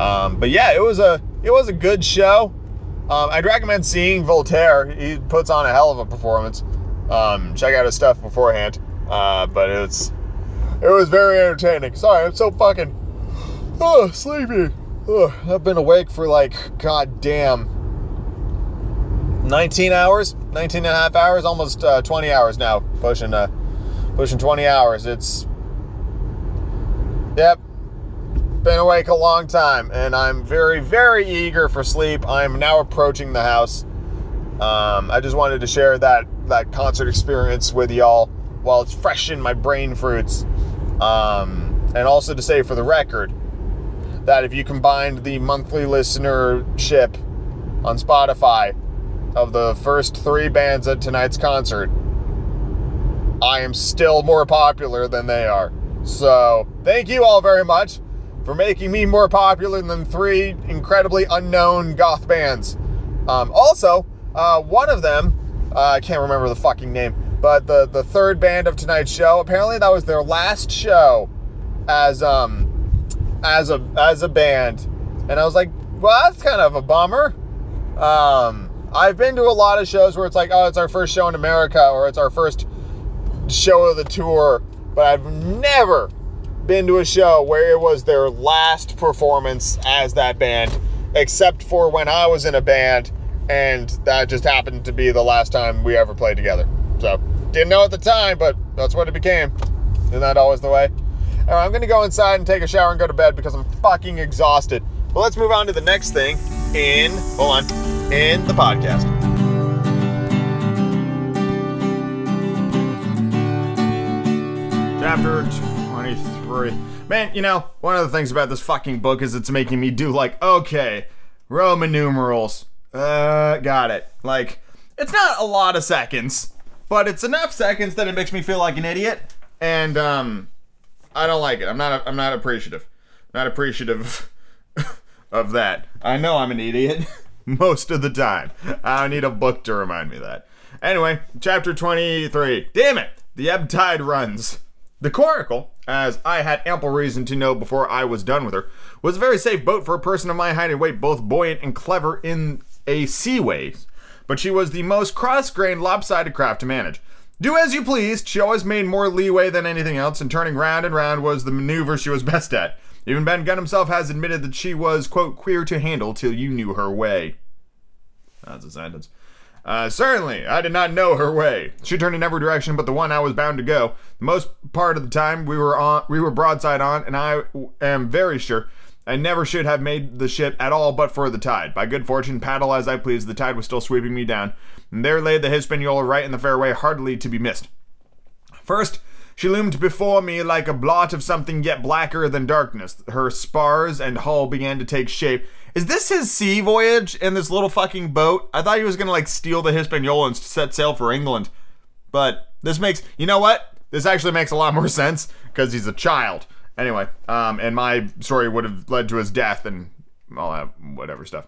[0.00, 2.54] Um, but yeah, it was a it was a good show.
[3.10, 4.86] Um, I'd recommend seeing Voltaire.
[4.86, 6.62] He puts on a hell of a performance.
[7.10, 8.78] Um, check out his stuff beforehand.
[9.08, 10.12] Uh, but it's
[10.80, 11.96] it was very entertaining.
[11.96, 12.94] Sorry, I'm so fucking
[13.80, 14.72] oh sleepy.
[15.08, 17.68] Ugh, I've been awake for like goddamn
[19.44, 22.78] 19 hours, 19 and a half hours, almost uh, 20 hours now.
[23.00, 23.48] Pushing uh,
[24.14, 25.06] pushing 20 hours.
[25.06, 25.48] It's
[27.36, 27.58] yep.
[28.62, 32.28] Been awake a long time, and I'm very, very eager for sleep.
[32.28, 33.84] I'm now approaching the house.
[34.60, 38.26] Um, I just wanted to share that that concert experience with y'all
[38.60, 40.44] while it's fresh in my brain fruits.
[41.00, 43.32] Um, and also to say for the record
[44.26, 47.14] that if you combined the monthly listenership
[47.82, 48.76] on Spotify
[49.36, 51.88] of the first three bands at tonight's concert,
[53.40, 55.72] I am still more popular than they are.
[56.02, 58.00] So, thank you all very much
[58.44, 62.76] for making me more popular than three incredibly unknown goth bands.
[63.28, 67.86] Um, also, uh, one of them, uh, I can't remember the fucking name, but the
[67.86, 71.28] the third band of tonight's show, apparently that was their last show
[71.88, 72.66] as um
[73.44, 74.80] as a as a band,
[75.28, 75.70] and I was like,
[76.00, 77.34] well, that's kind of a bummer.
[77.96, 81.14] Um, I've been to a lot of shows where it's like, oh, it's our first
[81.14, 82.66] show in America or it's our first
[83.48, 84.60] show of the tour,
[84.94, 86.10] but I've never
[86.70, 90.70] been to a show where it was their last performance as that band,
[91.16, 93.10] except for when I was in a band,
[93.48, 96.68] and that just happened to be the last time we ever played together.
[97.00, 97.16] So,
[97.50, 99.52] didn't know at the time, but that's what it became.
[100.10, 100.90] Isn't that always the way?
[101.48, 103.52] All right, I'm gonna go inside and take a shower and go to bed because
[103.52, 104.84] I'm fucking exhausted.
[105.12, 106.38] But let's move on to the next thing
[106.72, 109.02] in, hold on, in the podcast.
[115.00, 115.69] Chapter
[116.50, 116.76] 23.
[117.08, 119.90] Man, you know, one of the things about this fucking book is it's making me
[119.90, 121.06] do like, okay,
[121.48, 122.66] Roman numerals.
[122.92, 124.12] Uh, got it.
[124.24, 124.58] Like,
[124.98, 126.52] it's not a lot of seconds,
[126.88, 129.20] but it's enough seconds that it makes me feel like an idiot.
[129.60, 130.48] And, um,
[131.14, 131.66] I don't like it.
[131.68, 132.86] I'm not, I'm not appreciative.
[133.32, 134.28] Not appreciative
[135.32, 135.86] of that.
[136.02, 137.06] I know I'm an idiot
[137.46, 138.50] most of the time.
[138.82, 140.48] I need a book to remind me that.
[140.82, 142.70] Anyway, chapter 23.
[142.72, 143.10] Damn it!
[143.36, 144.60] The ebb tide runs.
[145.00, 148.70] The Coracle, as I had ample reason to know before I was done with her,
[149.02, 151.60] was a very safe boat for a person of my height and weight, both buoyant
[151.62, 153.86] and clever in a seaways.
[154.26, 157.00] But she was the most cross-grained, lopsided craft to manage.
[157.40, 160.86] Do as you pleased, she always made more leeway than anything else, and turning round
[160.86, 162.78] and round was the maneuver she was best at.
[163.06, 166.50] Even Ben Gunn himself has admitted that she was, quote, queer to handle till you
[166.50, 167.36] knew her way.
[168.44, 169.08] That's a sentence.
[169.64, 171.72] Uh, certainly, I did not know her way.
[171.82, 173.92] She turned in every direction but the one I was bound to go.
[174.18, 177.42] The most part of the time we were on, we were broadside on, and I
[177.80, 178.68] am very sure
[179.06, 181.74] I never should have made the ship at all but for the tide.
[181.74, 184.52] By good fortune, paddle as I pleased, the tide was still sweeping me down,
[184.90, 187.68] and there lay the Hispaniola right in the fairway, hardly to be missed.
[188.62, 189.00] First,
[189.40, 193.02] she loomed before me like a blot of something yet blacker than darkness.
[193.08, 195.46] Her spars and hull began to take shape.
[195.74, 198.50] Is this his sea voyage in this little fucking boat?
[198.52, 201.48] I thought he was gonna like steal the Hispaniola and set sail for England.
[202.12, 203.72] But this makes, you know what?
[203.90, 206.46] This actually makes a lot more sense because he's a child.
[206.76, 209.88] Anyway, um, and my story would have led to his death and
[210.36, 211.46] all that whatever stuff.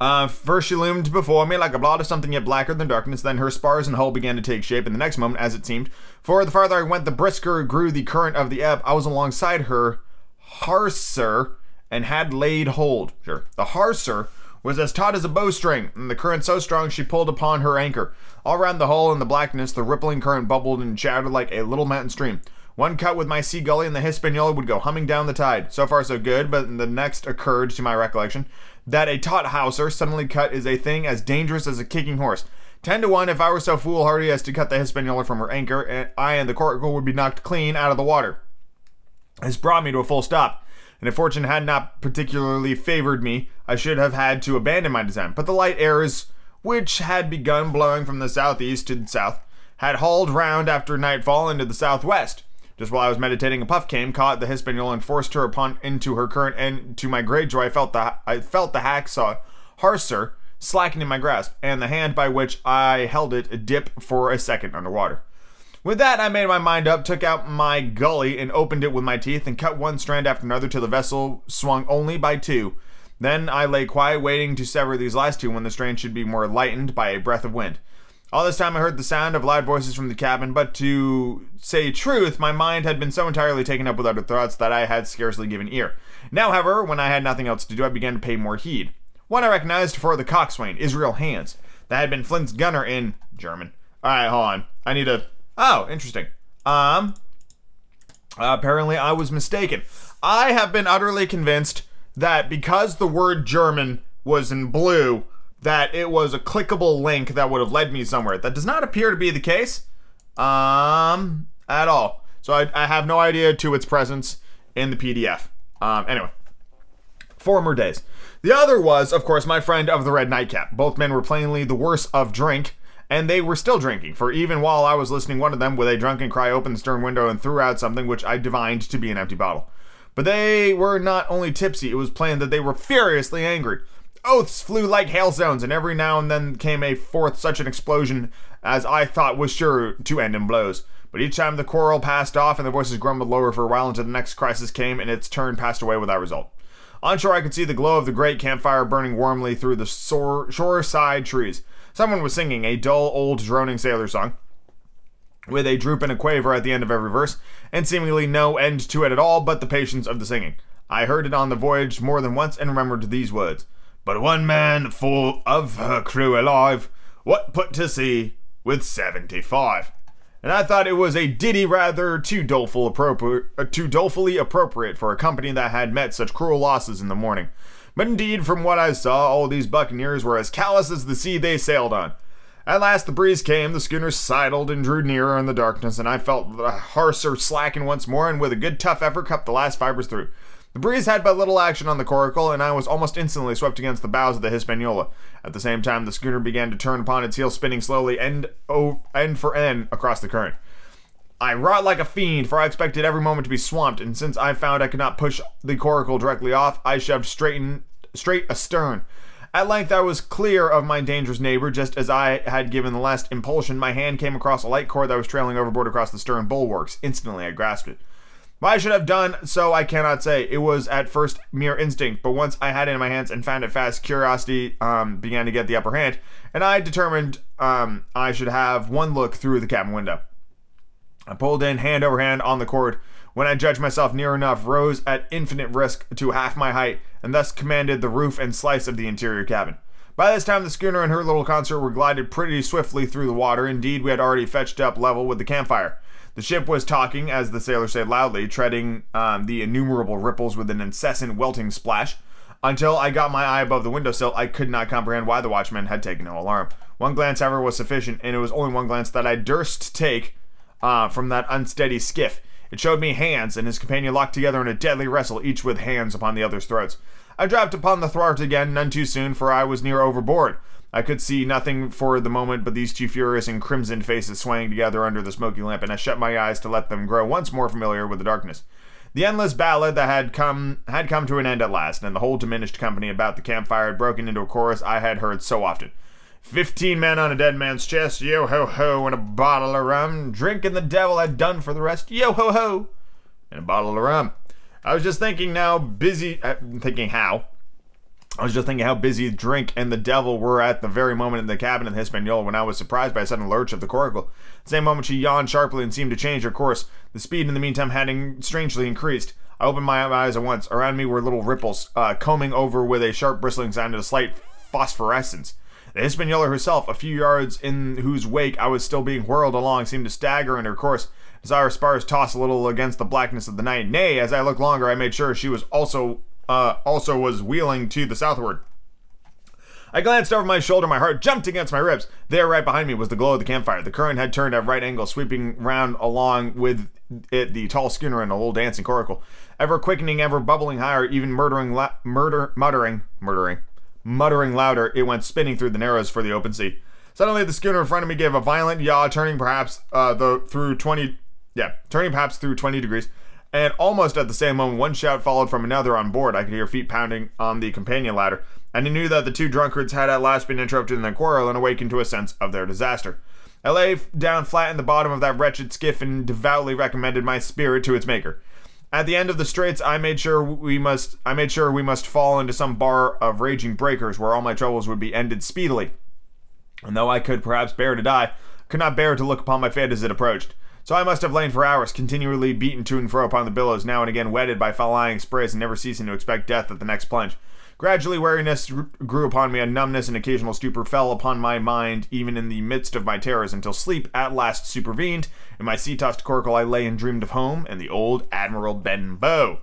[0.00, 3.20] Uh, first she loomed before me like a blot of something yet blacker than darkness,
[3.20, 5.66] then her spars and hull began to take shape, in the next moment, as it
[5.66, 5.90] seemed,
[6.22, 8.80] for the farther I went, the brisker grew the current of the ebb.
[8.84, 10.00] I was alongside her
[10.38, 11.52] hawser
[11.90, 13.12] and had laid hold.
[13.22, 13.44] Sure.
[13.56, 14.28] The hawser
[14.62, 17.78] was as taut as a bowstring, and the current so strong she pulled upon her
[17.78, 18.14] anchor.
[18.44, 21.62] All round the hull in the blackness, the rippling current bubbled and shouted like a
[21.62, 22.40] little mountain stream.
[22.74, 25.72] One cut with my sea gully and the Hispaniola would go humming down the tide.
[25.72, 28.46] So far, so good, but the next occurred to my recollection
[28.90, 32.44] that a taut hawser suddenly cut is a thing as dangerous as a kicking horse.
[32.82, 35.50] Ten to one, if I were so foolhardy as to cut the Hispaniola from her
[35.50, 38.38] anchor, eh, I and the coracle would be knocked clean out of the water.
[39.42, 40.66] This brought me to a full stop,
[41.00, 45.02] and if fortune had not particularly favored me, I should have had to abandon my
[45.02, 45.32] design.
[45.36, 46.26] But the light airs,
[46.62, 49.40] which had begun blowing from the southeast to the south,
[49.78, 52.42] had hauled round after nightfall into the southwest.
[52.80, 55.78] Just while I was meditating, a puff came, caught the Hispaniola, and forced her upon
[55.82, 56.56] into her current.
[56.58, 59.36] And to my great joy, I felt the I felt the hacksaw
[59.80, 64.38] hawser slackening my grasp, and the hand by which I held it dip for a
[64.38, 65.20] second underwater.
[65.84, 69.04] With that, I made my mind up, took out my gully, and opened it with
[69.04, 72.76] my teeth, and cut one strand after another till the vessel swung only by two.
[73.20, 76.24] Then I lay quiet, waiting to sever these last two when the strain should be
[76.24, 77.78] more lightened by a breath of wind.
[78.32, 81.48] All this time I heard the sound of loud voices from the cabin, but to
[81.60, 84.86] say truth, my mind had been so entirely taken up with other thoughts that I
[84.86, 85.96] had scarcely given ear.
[86.30, 88.92] Now, however, when I had nothing else to do, I began to pay more heed.
[89.26, 91.56] One I recognized for the coxswain, Israel Hands.
[91.88, 93.72] That had been Flint's gunner in German.
[94.04, 94.64] Alright, hold on.
[94.86, 95.26] I need a.
[95.58, 96.26] Oh, interesting.
[96.64, 97.14] Um.
[98.38, 99.82] apparently, I was mistaken.
[100.22, 101.82] I have been utterly convinced
[102.16, 105.24] that because the word German was in blue,
[105.62, 108.38] that it was a clickable link that would have led me somewhere.
[108.38, 109.82] That does not appear to be the case,
[110.36, 112.24] um, at all.
[112.40, 114.38] So I, I have no idea to its presence
[114.74, 115.48] in the PDF.
[115.82, 116.30] Um, anyway,
[117.36, 118.02] former days.
[118.42, 120.72] The other was, of course, my friend of the red nightcap.
[120.72, 122.74] Both men were plainly the worse of drink,
[123.10, 124.14] and they were still drinking.
[124.14, 126.80] For even while I was listening, one of them, with a drunken cry, opened the
[126.80, 129.68] stern window and threw out something which I divined to be an empty bottle.
[130.14, 133.80] But they were not only tipsy; it was plain that they were furiously angry.
[134.24, 138.30] Oaths flew like hailstones, and every now and then came a forth such an explosion
[138.62, 140.84] as I thought was sure to end in blows.
[141.10, 143.88] But each time the quarrel passed off and the voices grumbled lower for a while
[143.88, 146.52] until the next crisis came and its turn passed away without result.
[147.02, 149.86] On shore, I could see the glow of the great campfire burning warmly through the
[149.86, 151.62] shore side trees.
[151.94, 154.34] Someone was singing a dull, old, droning sailor song,
[155.48, 157.38] with a droop and a quaver at the end of every verse,
[157.72, 160.56] and seemingly no end to it at all but the patience of the singing.
[160.90, 163.64] I heard it on the voyage more than once and remembered these words
[164.04, 166.90] but one man full of her crew alive,
[167.24, 169.92] what put to sea with 75.
[170.42, 174.96] And I thought it was a ditty rather too doleful appropriate, uh, too dolefully appropriate
[174.96, 177.48] for a company that had met such cruel losses in the morning.
[177.94, 181.36] But indeed, from what I saw, all these buccaneers were as callous as the sea
[181.36, 182.12] they sailed on.
[182.66, 186.08] At last the breeze came, the schooner sidled and drew nearer in the darkness, and
[186.08, 189.52] I felt the hawser slacken once more, and with a good tough effort cut the
[189.52, 190.28] last fibers through.
[190.72, 193.80] The breeze had but little action on the coracle, and I was almost instantly swept
[193.80, 195.08] against the bows of the Hispaniola.
[195.44, 198.48] At the same time, the schooner began to turn upon its heel, spinning slowly end,
[198.68, 200.54] o- end for end across the current.
[201.40, 204.36] I wrought like a fiend, for I expected every moment to be swamped, and since
[204.36, 207.82] I found I could not push the coracle directly off, I shoved straight
[208.48, 209.02] astern.
[209.52, 211.72] At length, I was clear of my dangerous neighbor.
[211.72, 215.10] Just as I had given the last impulsion, my hand came across a light cord
[215.10, 216.98] that was trailing overboard across the stern bulwarks.
[217.02, 217.98] Instantly, I grasped it.
[218.68, 220.46] I should have done so, I cannot say.
[220.50, 223.44] It was at first mere instinct, but once I had it in my hands and
[223.44, 226.18] found it fast, curiosity um, began to get the upper hand,
[226.52, 230.20] and I determined um, I should have one look through the cabin window.
[231.26, 232.98] I pulled in hand over hand on the cord.
[233.32, 237.32] When I judged myself near enough, rose at infinite risk to half my height, and
[237.32, 239.78] thus commanded the roof and slice of the interior cabin.
[240.16, 243.32] By this time, the schooner and her little consort were glided pretty swiftly through the
[243.32, 243.66] water.
[243.66, 245.98] Indeed, we had already fetched up level with the campfire.
[246.34, 250.70] The ship was talking, as the sailor said loudly, treading um, the innumerable ripples with
[250.70, 252.16] an incessant welting splash.
[252.62, 255.86] Until I got my eye above the windowsill, I could not comprehend why the watchman
[255.86, 256.68] had taken no alarm.
[256.98, 260.36] One glance, however, was sufficient, and it was only one glance that I durst take
[260.82, 262.40] uh, from that unsteady skiff.
[262.70, 265.78] It showed me Hands and his companion locked together in a deadly wrestle, each with
[265.78, 266.98] hands upon the other's throats.
[267.38, 270.58] I dropped upon the thwart again, none too soon, for I was near overboard.
[270.92, 274.70] I could see nothing for the moment but these two furious and crimsoned faces swaying
[274.70, 277.52] together under the smoky lamp, and I shut my eyes to let them grow once
[277.52, 278.64] more familiar with the darkness.
[279.14, 282.20] The endless ballad that had come had come to an end at last, and the
[282.20, 285.64] whole diminished company about the campfire had broken into a chorus I had heard so
[285.64, 285.92] often.
[286.40, 290.32] Fifteen men on a dead man's chest, yo ho ho, and a bottle of rum.
[290.32, 292.88] Drinking the devil had done for the rest, yo ho ho,
[293.50, 294.32] and a bottle of rum.
[294.84, 297.46] I was just thinking now, busy, uh, thinking how
[298.40, 301.42] I was just thinking how busy Drink and the devil were at the very moment
[301.42, 303.82] in the cabin of the Hispaniola when I was surprised by a sudden lurch of
[303.82, 304.30] the coracle.
[304.64, 306.86] The same moment she yawned sharply and seemed to change her course.
[307.12, 309.34] The speed in the meantime had strangely increased.
[309.60, 310.66] I opened my eyes at once.
[310.70, 314.02] Around me were little ripples, uh, combing over with a sharp bristling sound and a
[314.04, 314.38] slight
[314.72, 315.52] phosphorescence.
[315.92, 319.84] The Hispaniola herself, a few yards in whose wake I was still being whirled along,
[319.84, 321.08] seemed to stagger in her course,
[321.44, 323.90] As our spars tossed a little against the blackness of the night.
[323.90, 326.20] Nay, as I looked longer, I made sure she was also
[326.50, 328.58] uh, also was wheeling to the southward.
[329.92, 332.08] I glanced over my shoulder, my heart jumped against my ribs.
[332.28, 333.82] There, right behind me, was the glow of the campfire.
[333.82, 336.90] The current had turned at right angles, sweeping round along with
[337.30, 339.22] it the tall schooner and the little dancing coracle.
[339.60, 343.58] Ever quickening, ever bubbling higher, even murdering, la- murder, muttering, murdering,
[344.02, 346.78] muttering louder, it went spinning through the narrows for the open sea.
[347.14, 350.42] Suddenly, the schooner in front of me gave a violent yaw, turning perhaps uh, the,
[350.48, 351.16] through 20,
[351.54, 353.08] yeah, turning perhaps through 20 degrees.
[353.52, 356.36] And almost at the same moment, one shout followed from another on board.
[356.36, 359.48] I could hear feet pounding on the companion ladder, and I knew that the two
[359.48, 362.52] drunkards had at last been interrupted in their quarrel and awakened to a sense of
[362.52, 363.18] their disaster.
[363.64, 367.38] I lay down flat in the bottom of that wretched skiff and devoutly recommended my
[367.38, 368.40] spirit to its maker.
[368.92, 371.82] At the end of the straits, I made sure we must I made sure we
[371.82, 375.44] must fall into some bar of raging breakers where all my troubles would be ended
[375.44, 375.90] speedily.
[376.82, 378.32] And though I could perhaps bear to die,
[378.68, 380.54] could not bear to look upon my fate as it approached.
[380.90, 383.84] So I must have lain for hours, continually beaten to and fro upon the billows,
[383.84, 386.84] now and again wetted by flying sprays, and never ceasing to expect death at the
[386.84, 387.36] next plunge.
[387.78, 388.68] Gradually, weariness
[389.06, 392.60] grew upon me, and numbness and occasional stupor fell upon my mind, even in the
[392.62, 395.28] midst of my terrors, until sleep at last supervened.
[395.60, 399.60] In my sea-tossed coracle, I lay and dreamed of home and the old Admiral Benbow.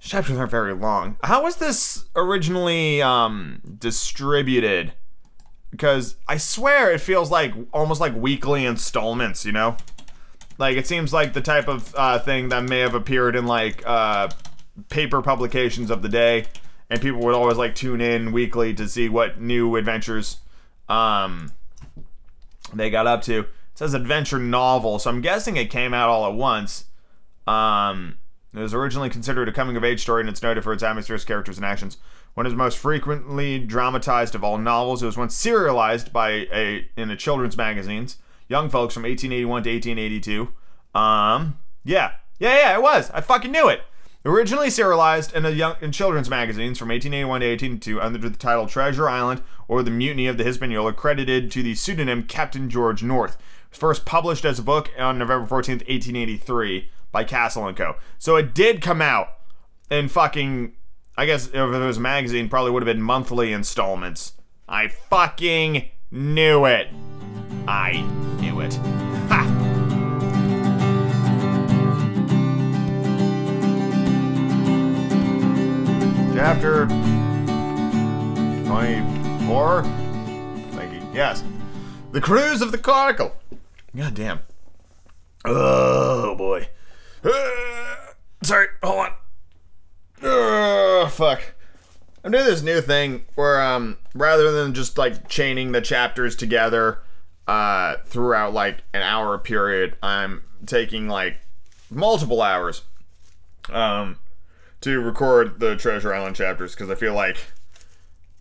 [0.00, 1.18] Chapters aren't very long.
[1.22, 4.92] How was this originally um, distributed?
[5.70, 9.76] Because I swear it feels like almost like weekly installments, you know?
[10.58, 13.82] Like it seems like the type of uh, thing that may have appeared in like
[13.86, 14.28] uh,
[14.88, 16.46] paper publications of the day,
[16.88, 20.38] and people would always like tune in weekly to see what new adventures
[20.88, 21.52] um,
[22.72, 23.40] they got up to.
[23.40, 26.86] It says adventure novel, so I'm guessing it came out all at once.
[27.46, 28.16] Um,
[28.54, 31.18] it was originally considered a coming of age story, and it's noted for its atmosphere,
[31.18, 31.98] characters, and actions.
[32.32, 36.88] One of the most frequently dramatized of all novels, it was once serialized by a
[36.96, 38.16] in the children's magazines
[38.48, 40.48] young folks from 1881 to 1882.
[40.98, 43.10] Um, yeah, yeah, yeah, it was.
[43.10, 43.82] I fucking knew it.
[44.24, 48.66] Originally serialized in a young in children's magazines from 1881 to 1882 under the title
[48.66, 53.36] Treasure Island or The Mutiny of the Hispaniola, credited to the pseudonym Captain George North.
[53.70, 57.96] First published as a book on November 14th, 1883 by Cassell and Co.
[58.18, 59.28] So it did come out
[59.90, 60.72] in fucking
[61.18, 64.32] I guess if it was a magazine, probably would have been monthly installments.
[64.68, 66.88] I fucking knew it.
[67.68, 68.00] I
[68.40, 68.74] knew it.
[69.28, 69.42] Ha!
[76.34, 76.86] Chapter
[78.66, 79.82] 24?
[80.72, 81.08] Thank you.
[81.12, 81.42] Yes.
[82.12, 83.32] The Cruise of the Coracle.
[83.96, 84.40] God damn.
[85.44, 86.68] Oh, boy.
[87.24, 87.30] Uh,
[88.42, 89.12] sorry, hold on.
[90.22, 91.54] Oh, fuck.
[92.22, 97.00] I'm doing this new thing where, um, rather than just like chaining the chapters together,
[97.46, 101.38] uh, throughout like an hour period, I'm taking like
[101.90, 102.82] multiple hours,
[103.70, 104.18] um,
[104.80, 107.38] to record the Treasure Island chapters because I feel like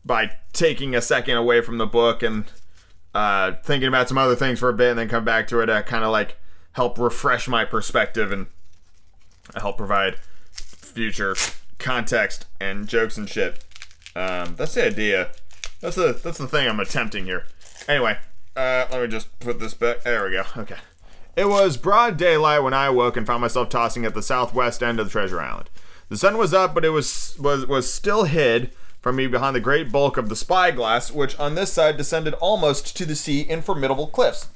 [0.03, 2.45] by taking a second away from the book and
[3.13, 5.69] uh, thinking about some other things for a bit and then come back to it,
[5.69, 6.37] I kind of like
[6.73, 8.47] help refresh my perspective and
[9.55, 10.17] help provide
[10.51, 11.35] future
[11.79, 13.63] context and jokes and shit.
[14.15, 15.29] Um, that's the idea.
[15.81, 17.45] That's the that's the thing I'm attempting here.
[17.87, 18.17] Anyway,
[18.55, 20.03] uh, let me just put this back.
[20.03, 20.43] There we go.
[20.57, 20.77] Okay.
[21.35, 24.99] It was broad daylight when I awoke and found myself tossing at the southwest end
[24.99, 25.69] of the treasure island.
[26.07, 29.59] The sun was up, but it was was was still hid from me behind the
[29.59, 33.61] great bulk of the spyglass, which on this side descended almost to the sea in
[33.61, 34.47] formidable cliffs.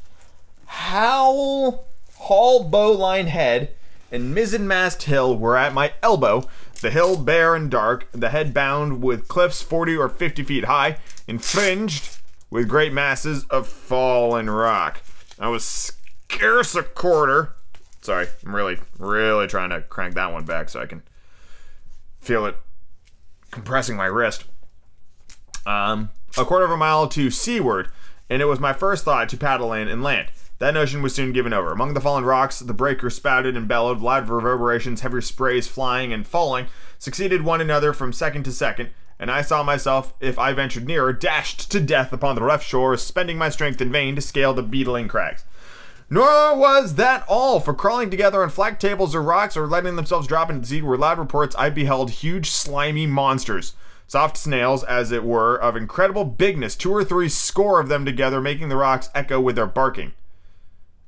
[0.65, 1.85] Howl,
[2.21, 3.73] Haulbowline Head,
[4.11, 6.47] and Mizzenmast Hill were at my elbow,
[6.81, 10.97] the hill bare and dark, the head bound with cliffs 40 or 50 feet high,
[11.27, 12.18] and fringed
[12.49, 15.01] with great masses of fallen rock.
[15.39, 17.53] I was scarce a quarter.
[18.01, 21.03] Sorry, I'm really, really trying to crank that one back so I can
[22.19, 22.55] feel it
[23.51, 24.45] compressing my wrist.
[25.65, 27.89] Um, a quarter of a mile to seaward,
[28.29, 30.31] and it was my first thought to paddle in and land.
[30.59, 31.71] That notion was soon given over.
[31.71, 36.27] Among the fallen rocks, the breakers spouted and bellowed, loud reverberations, heavy sprays flying and
[36.27, 38.89] falling, succeeded one another from second to second,
[39.19, 42.95] and I saw myself, if I ventured nearer, dashed to death upon the rough shore,
[42.95, 45.43] spending my strength in vain to scale the beetling crags.
[46.09, 50.25] Nor was that all, for crawling together on flat tables or rocks or letting themselves
[50.25, 53.75] drop into the sea were loud reports I beheld huge slimy monsters.
[54.07, 58.41] Soft snails, as it were, of incredible bigness, two or three score of them together,
[58.41, 60.13] making the rocks echo with their barking.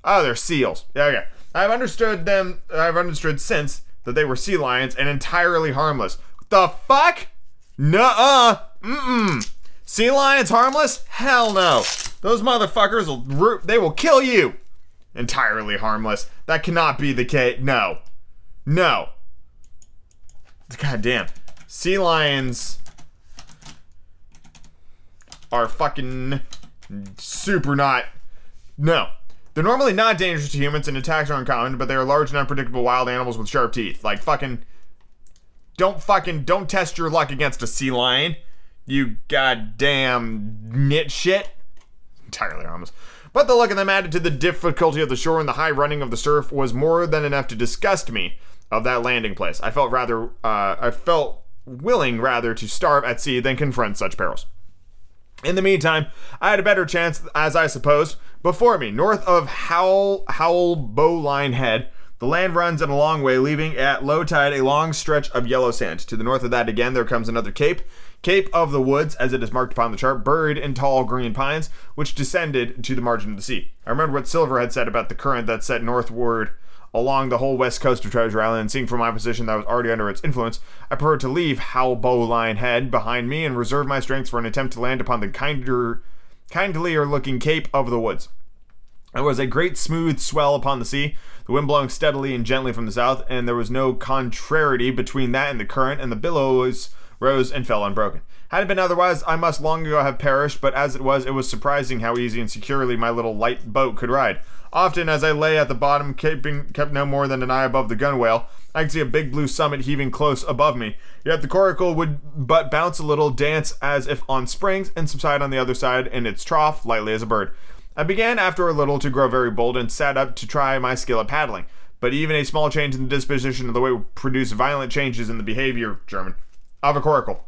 [0.04, 0.86] Oh, they're seals.
[0.94, 1.26] Yeah, okay.
[1.56, 2.62] I've understood them.
[2.72, 6.20] I've understood since that they were sea lions and entirely harmless.
[6.50, 7.28] The fuck?
[7.78, 8.60] Nuh-uh.
[8.84, 9.52] Mm-mm.
[9.86, 11.04] Sea lions harmless?
[11.10, 11.84] Hell no.
[12.22, 13.64] Those motherfuckers will root.
[13.64, 14.54] they will kill you.
[15.16, 16.30] entirely harmless.
[16.46, 17.60] That cannot be the case.
[17.62, 18.00] No.
[18.66, 19.10] No.
[20.78, 21.28] God damn.
[21.68, 22.80] Sea lions
[25.52, 26.42] are fucking
[27.18, 28.06] super not.
[28.78, 29.10] No.
[29.54, 32.38] They're normally not dangerous to humans and attacks are uncommon, but they are large and
[32.38, 34.04] unpredictable wild animals with sharp teeth.
[34.04, 34.60] Like fucking.
[35.78, 36.44] Don't fucking.
[36.44, 38.36] Don't test your luck against a sea lion.
[38.86, 41.50] You goddamn nit shit.
[42.26, 42.92] Entirely harmless.
[43.34, 45.72] But the look of them added to the difficulty of the shore and the high
[45.72, 48.38] running of the surf was more than enough to disgust me
[48.70, 49.62] of that landing place.
[49.62, 50.26] I felt rather.
[50.44, 54.46] Uh, I felt willing rather to starve at sea than confront such perils.
[55.44, 56.08] In the meantime,
[56.40, 58.18] I had a better chance, as I supposed.
[58.44, 61.90] Before me, north of Howl, Howl Bowline Head,
[62.22, 65.48] the land runs in a long way, leaving at low tide a long stretch of
[65.48, 66.00] yellow sand.
[66.02, 67.82] To the north of that again, there comes another cape,
[68.22, 71.34] Cape of the Woods, as it is marked upon the chart, buried in tall green
[71.34, 73.72] pines, which descended to the margin of the sea.
[73.88, 76.52] I remember what Silver had said about the current that set northward
[76.94, 79.56] along the whole west coast of Treasure Island, and seeing from my position that I
[79.56, 80.60] was already under its influence,
[80.92, 84.46] I preferred to leave Howl Bowline Head behind me and reserve my strength for an
[84.46, 86.04] attempt to land upon the kinder,
[86.52, 88.30] kindlier looking Cape of the Woods.
[89.14, 92.72] There was a great smooth swell upon the sea, the wind blowing steadily and gently
[92.72, 96.16] from the south, and there was no contrariety between that and the current, and the
[96.16, 96.90] billows
[97.20, 98.22] rose and fell unbroken.
[98.50, 101.34] Had it been otherwise, I must long ago have perished, but as it was, it
[101.34, 104.40] was surprising how easy and securely my little light boat could ride.
[104.74, 107.90] Often, as I lay at the bottom, keeping kept no more than an eye above
[107.90, 110.96] the gunwale, I could see a big blue summit heaving close above me.
[111.26, 115.42] Yet the coracle would but bounce a little, dance as if on springs, and subside
[115.42, 117.54] on the other side in its trough, lightly as a bird.
[118.02, 120.96] I began after a little to grow very bold and sat up to try my
[120.96, 121.68] skill at paddling.
[122.00, 125.30] But even a small change in the disposition of the way would produce violent changes
[125.30, 126.34] in the behavior, German,
[126.82, 127.42] of a coracle.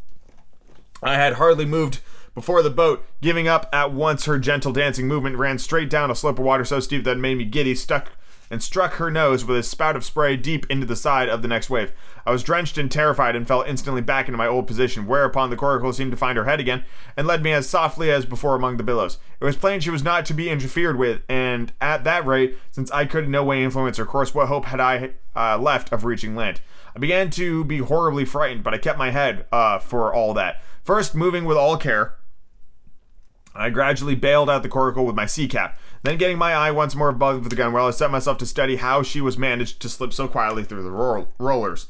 [1.01, 2.01] I had hardly moved
[2.35, 6.15] before the boat, giving up at once her gentle dancing movement, ran straight down a
[6.15, 8.11] slope of water so steep that it made me giddy, stuck
[8.53, 11.47] and struck her nose with a spout of spray deep into the side of the
[11.47, 11.91] next wave.
[12.23, 15.55] I was drenched and terrified and fell instantly back into my old position, whereupon the
[15.55, 16.85] coracle seemed to find her head again
[17.17, 19.17] and led me as softly as before among the billows.
[19.39, 22.91] It was plain she was not to be interfered with, and at that rate, since
[22.91, 26.05] I could in no way influence her course, what hope had I uh, left of
[26.05, 26.61] reaching land?
[26.95, 30.61] I began to be horribly frightened, but I kept my head uh, for all that.
[30.83, 32.17] First, moving with all care,
[33.55, 35.79] I gradually bailed out the coracle with my sea cap.
[36.03, 39.03] Then, getting my eye once more above the gunwale, I set myself to study how
[39.03, 41.87] she was managed to slip so quietly through the roll- rollers.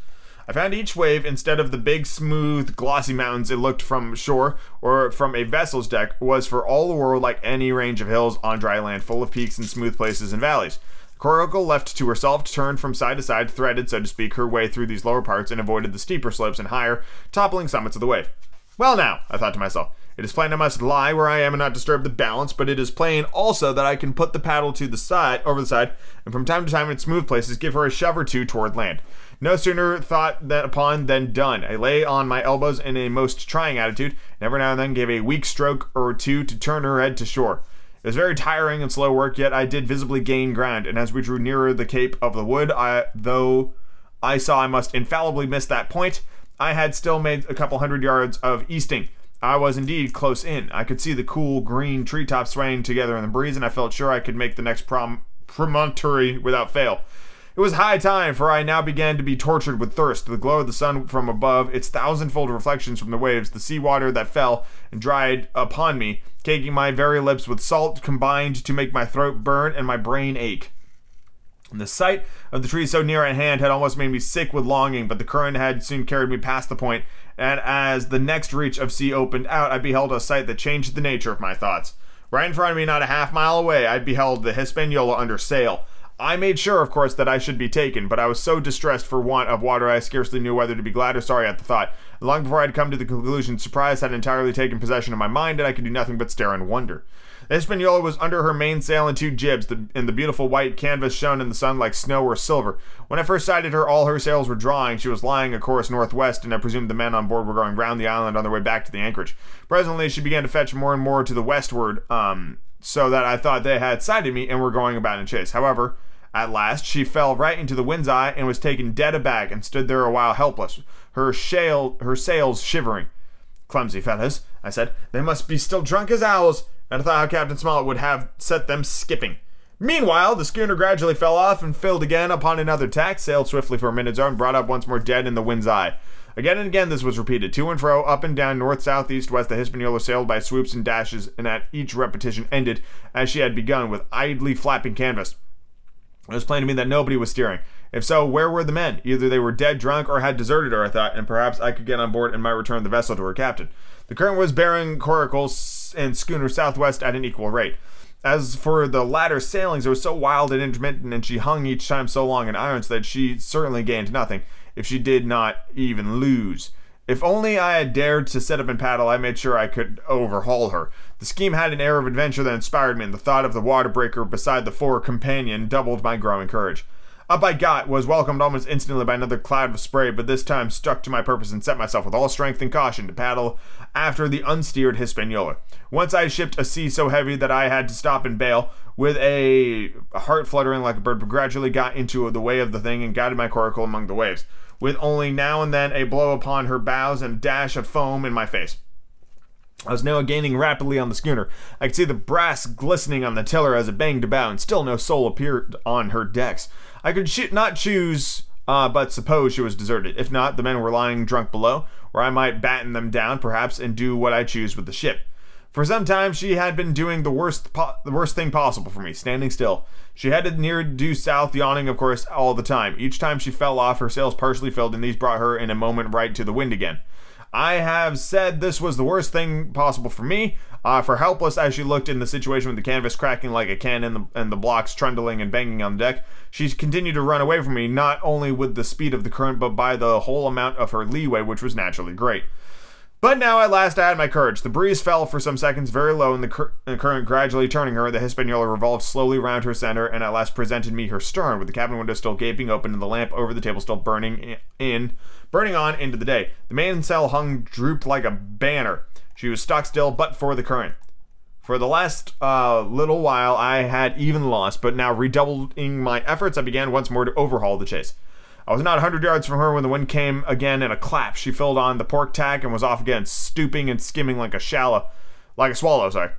[0.47, 4.57] I found each wave, instead of the big, smooth, glossy mountains it looked from shore
[4.81, 8.37] or from a vessel's deck, was for all the world like any range of hills
[8.43, 10.79] on dry land, full of peaks and smooth places and valleys.
[11.17, 14.67] Coracle, left to herself, turned from side to side, threaded, so to speak, her way
[14.67, 17.01] through these lower parts and avoided the steeper slopes and higher,
[17.31, 18.29] toppling summits of the wave.
[18.77, 21.53] Well, now, I thought to myself, it is plain I must lie where I am
[21.53, 24.39] and not disturb the balance, but it is plain also that I can put the
[24.39, 25.93] paddle to the side, over the side,
[26.25, 28.75] and from time to time in smooth places give her a shove or two toward
[28.75, 29.01] land.
[29.41, 31.65] No sooner thought that upon than done.
[31.65, 34.93] I lay on my elbows in a most trying attitude, and every now and then
[34.93, 37.63] gave a weak stroke or two to turn her head to shore.
[38.03, 41.11] It was very tiring and slow work, yet I did visibly gain ground, and as
[41.11, 43.73] we drew nearer the Cape of the Wood, I, though
[44.21, 46.21] I saw I must infallibly miss that point,
[46.59, 49.09] I had still made a couple hundred yards of easting.
[49.43, 50.71] I was indeed close in.
[50.71, 53.91] I could see the cool green treetops swaying together in the breeze, and I felt
[53.91, 57.01] sure I could make the next prom- promontory without fail.
[57.53, 60.27] It was high time, for I now began to be tortured with thirst.
[60.27, 63.79] The glow of the sun from above, its thousandfold reflections from the waves, the sea
[63.79, 68.71] water that fell and dried upon me, caking my very lips with salt, combined to
[68.71, 70.71] make my throat burn and my brain ache.
[71.69, 74.53] And the sight of the trees so near at hand had almost made me sick
[74.53, 77.03] with longing, but the current had soon carried me past the point,
[77.37, 80.95] and as the next reach of sea opened out, I beheld a sight that changed
[80.95, 81.93] the nature of my thoughts.
[82.31, 85.37] Right in front of me, not a half mile away, I beheld the Hispaniola under
[85.37, 85.85] sail.
[86.19, 89.05] I made sure, of course, that I should be taken, but I was so distressed
[89.05, 91.63] for want of water I scarcely knew whether to be glad or sorry at the
[91.63, 91.91] thought.
[92.21, 95.27] Long before I had come to the conclusion, surprise had entirely taken possession of my
[95.27, 97.03] mind, and I could do nothing but stare in wonder.
[97.49, 101.13] The Hispaniola was under her mainsail and two jibs, the, and the beautiful white canvas
[101.13, 102.77] shone in the sun like snow or silver.
[103.07, 104.97] When I first sighted her, all her sails were drawing.
[104.97, 107.75] She was lying a course northwest, and I presumed the men on board were going
[107.75, 109.35] round the island on their way back to the anchorage.
[109.67, 113.37] Presently, she began to fetch more and more to the westward, um, so that I
[113.37, 115.51] thought they had sighted me and were going about in chase.
[115.51, 115.95] However,
[116.33, 119.63] at last, she fell right into the wind's eye and was taken dead aback and
[119.63, 120.81] stood there a while helpless,
[121.11, 123.07] her, shale, her sails shivering.
[123.67, 124.93] Clumsy fellows, I said.
[125.11, 128.29] They must be still drunk as owls and I thought how Captain Smollett would have
[128.37, 129.37] set them skipping.
[129.79, 133.89] Meanwhile, the schooner gradually fell off and filled again upon another tack, sailed swiftly for
[133.89, 135.95] a minute or brought up once more dead in the wind's eye.
[136.37, 139.31] Again and again this was repeated, to and fro, up and down, north, south, east,
[139.31, 139.49] west.
[139.49, 142.83] The Hispaniola sailed by swoops and dashes, and at each repetition ended,
[143.15, 145.35] as she had begun, with idly flapping canvas.
[146.29, 147.61] It was plain to me that nobody was steering.
[147.91, 149.01] If so, where were the men?
[149.03, 151.87] Either they were dead drunk or had deserted her, I thought, and perhaps I could
[151.87, 153.69] get on board and might return the vessel to her captain.
[154.07, 157.75] The current was bearing coracles and schooner southwest at an equal rate.
[158.23, 161.87] As for the latter sailings, it was so wild and intermittent, and she hung each
[161.87, 164.43] time so long in irons that she certainly gained nothing,
[164.75, 166.71] if she did not even lose.
[167.05, 169.99] If only I had dared to set up and paddle, I made sure I could
[170.07, 170.89] overhaul her.
[171.19, 173.59] The scheme had an air of adventure that inspired me, and the thought of the
[173.59, 176.85] water breaker beside the fore companion doubled my growing courage.
[177.33, 180.69] Up I got, was welcomed almost instantly by another cloud of spray, but this time
[180.69, 183.57] stuck to my purpose and set myself with all strength and caution to paddle
[183.95, 185.57] after the unsteered Hispaniola.
[185.89, 189.17] Once I shipped a sea so heavy that I had to stop and bail, with
[189.17, 193.01] a heart fluttering like a bird, but gradually got into the way of the thing
[193.01, 194.45] and guided my coracle among the waves
[194.79, 198.25] with only now and then a blow upon her bows and a dash of foam
[198.25, 198.77] in my face.
[199.87, 201.49] I was now gaining rapidly on the schooner.
[201.81, 204.83] I could see the brass glistening on the tiller as it banged about, and still
[204.83, 206.69] no soul appeared on her decks.
[207.03, 210.15] I could sh- not choose, uh, but suppose she was deserted.
[210.17, 213.79] If not, the men were lying drunk below, where I might batten them down, perhaps,
[213.79, 215.21] and do what I choose with the ship.
[215.71, 219.01] For some time, she had been doing the worst, po- the worst thing possible for
[219.01, 219.87] me, standing still.
[220.13, 222.95] She headed near due south, yawning, of course, all the time.
[222.99, 225.75] Each time she fell off, her sails partially filled, and these brought her in a
[225.75, 226.99] moment right to the wind again.
[227.51, 231.73] I have said this was the worst thing possible for me, uh, for helpless as
[231.73, 234.51] she looked in the situation with the canvas cracking like a can and the, and
[234.51, 236.25] the blocks trundling and banging on the deck.
[236.51, 239.59] She continued to run away from me, not only with the speed of the current,
[239.59, 242.43] but by the whole amount of her leeway, which was naturally great.
[243.23, 244.63] But now at last I had my courage.
[244.63, 247.93] The breeze fell for some seconds very low, and the, cur- the current gradually turning
[247.93, 251.57] her, the Hispaniola revolved slowly round her center, and at last presented me her stern,
[251.57, 254.57] with the cabin window still gaping open and the lamp over the table still burning
[254.77, 255.13] in,
[255.51, 256.49] burning on into the day.
[256.67, 259.05] The mainsail hung drooped like a banner.
[259.35, 260.95] She was stock still, but for the current.
[261.61, 266.57] For the last uh, little while, I had even lost, but now redoubling my efforts,
[266.57, 268.15] I began once more to overhaul the chase.
[268.67, 270.97] I was not a hundred yards from her when the wind came again in a
[270.97, 271.35] clap.
[271.35, 274.59] She filled on the port tack and was off again, stooping and skimming like a
[274.59, 275.07] shallow,
[275.57, 276.09] like a swallow.
[276.09, 276.31] Sorry.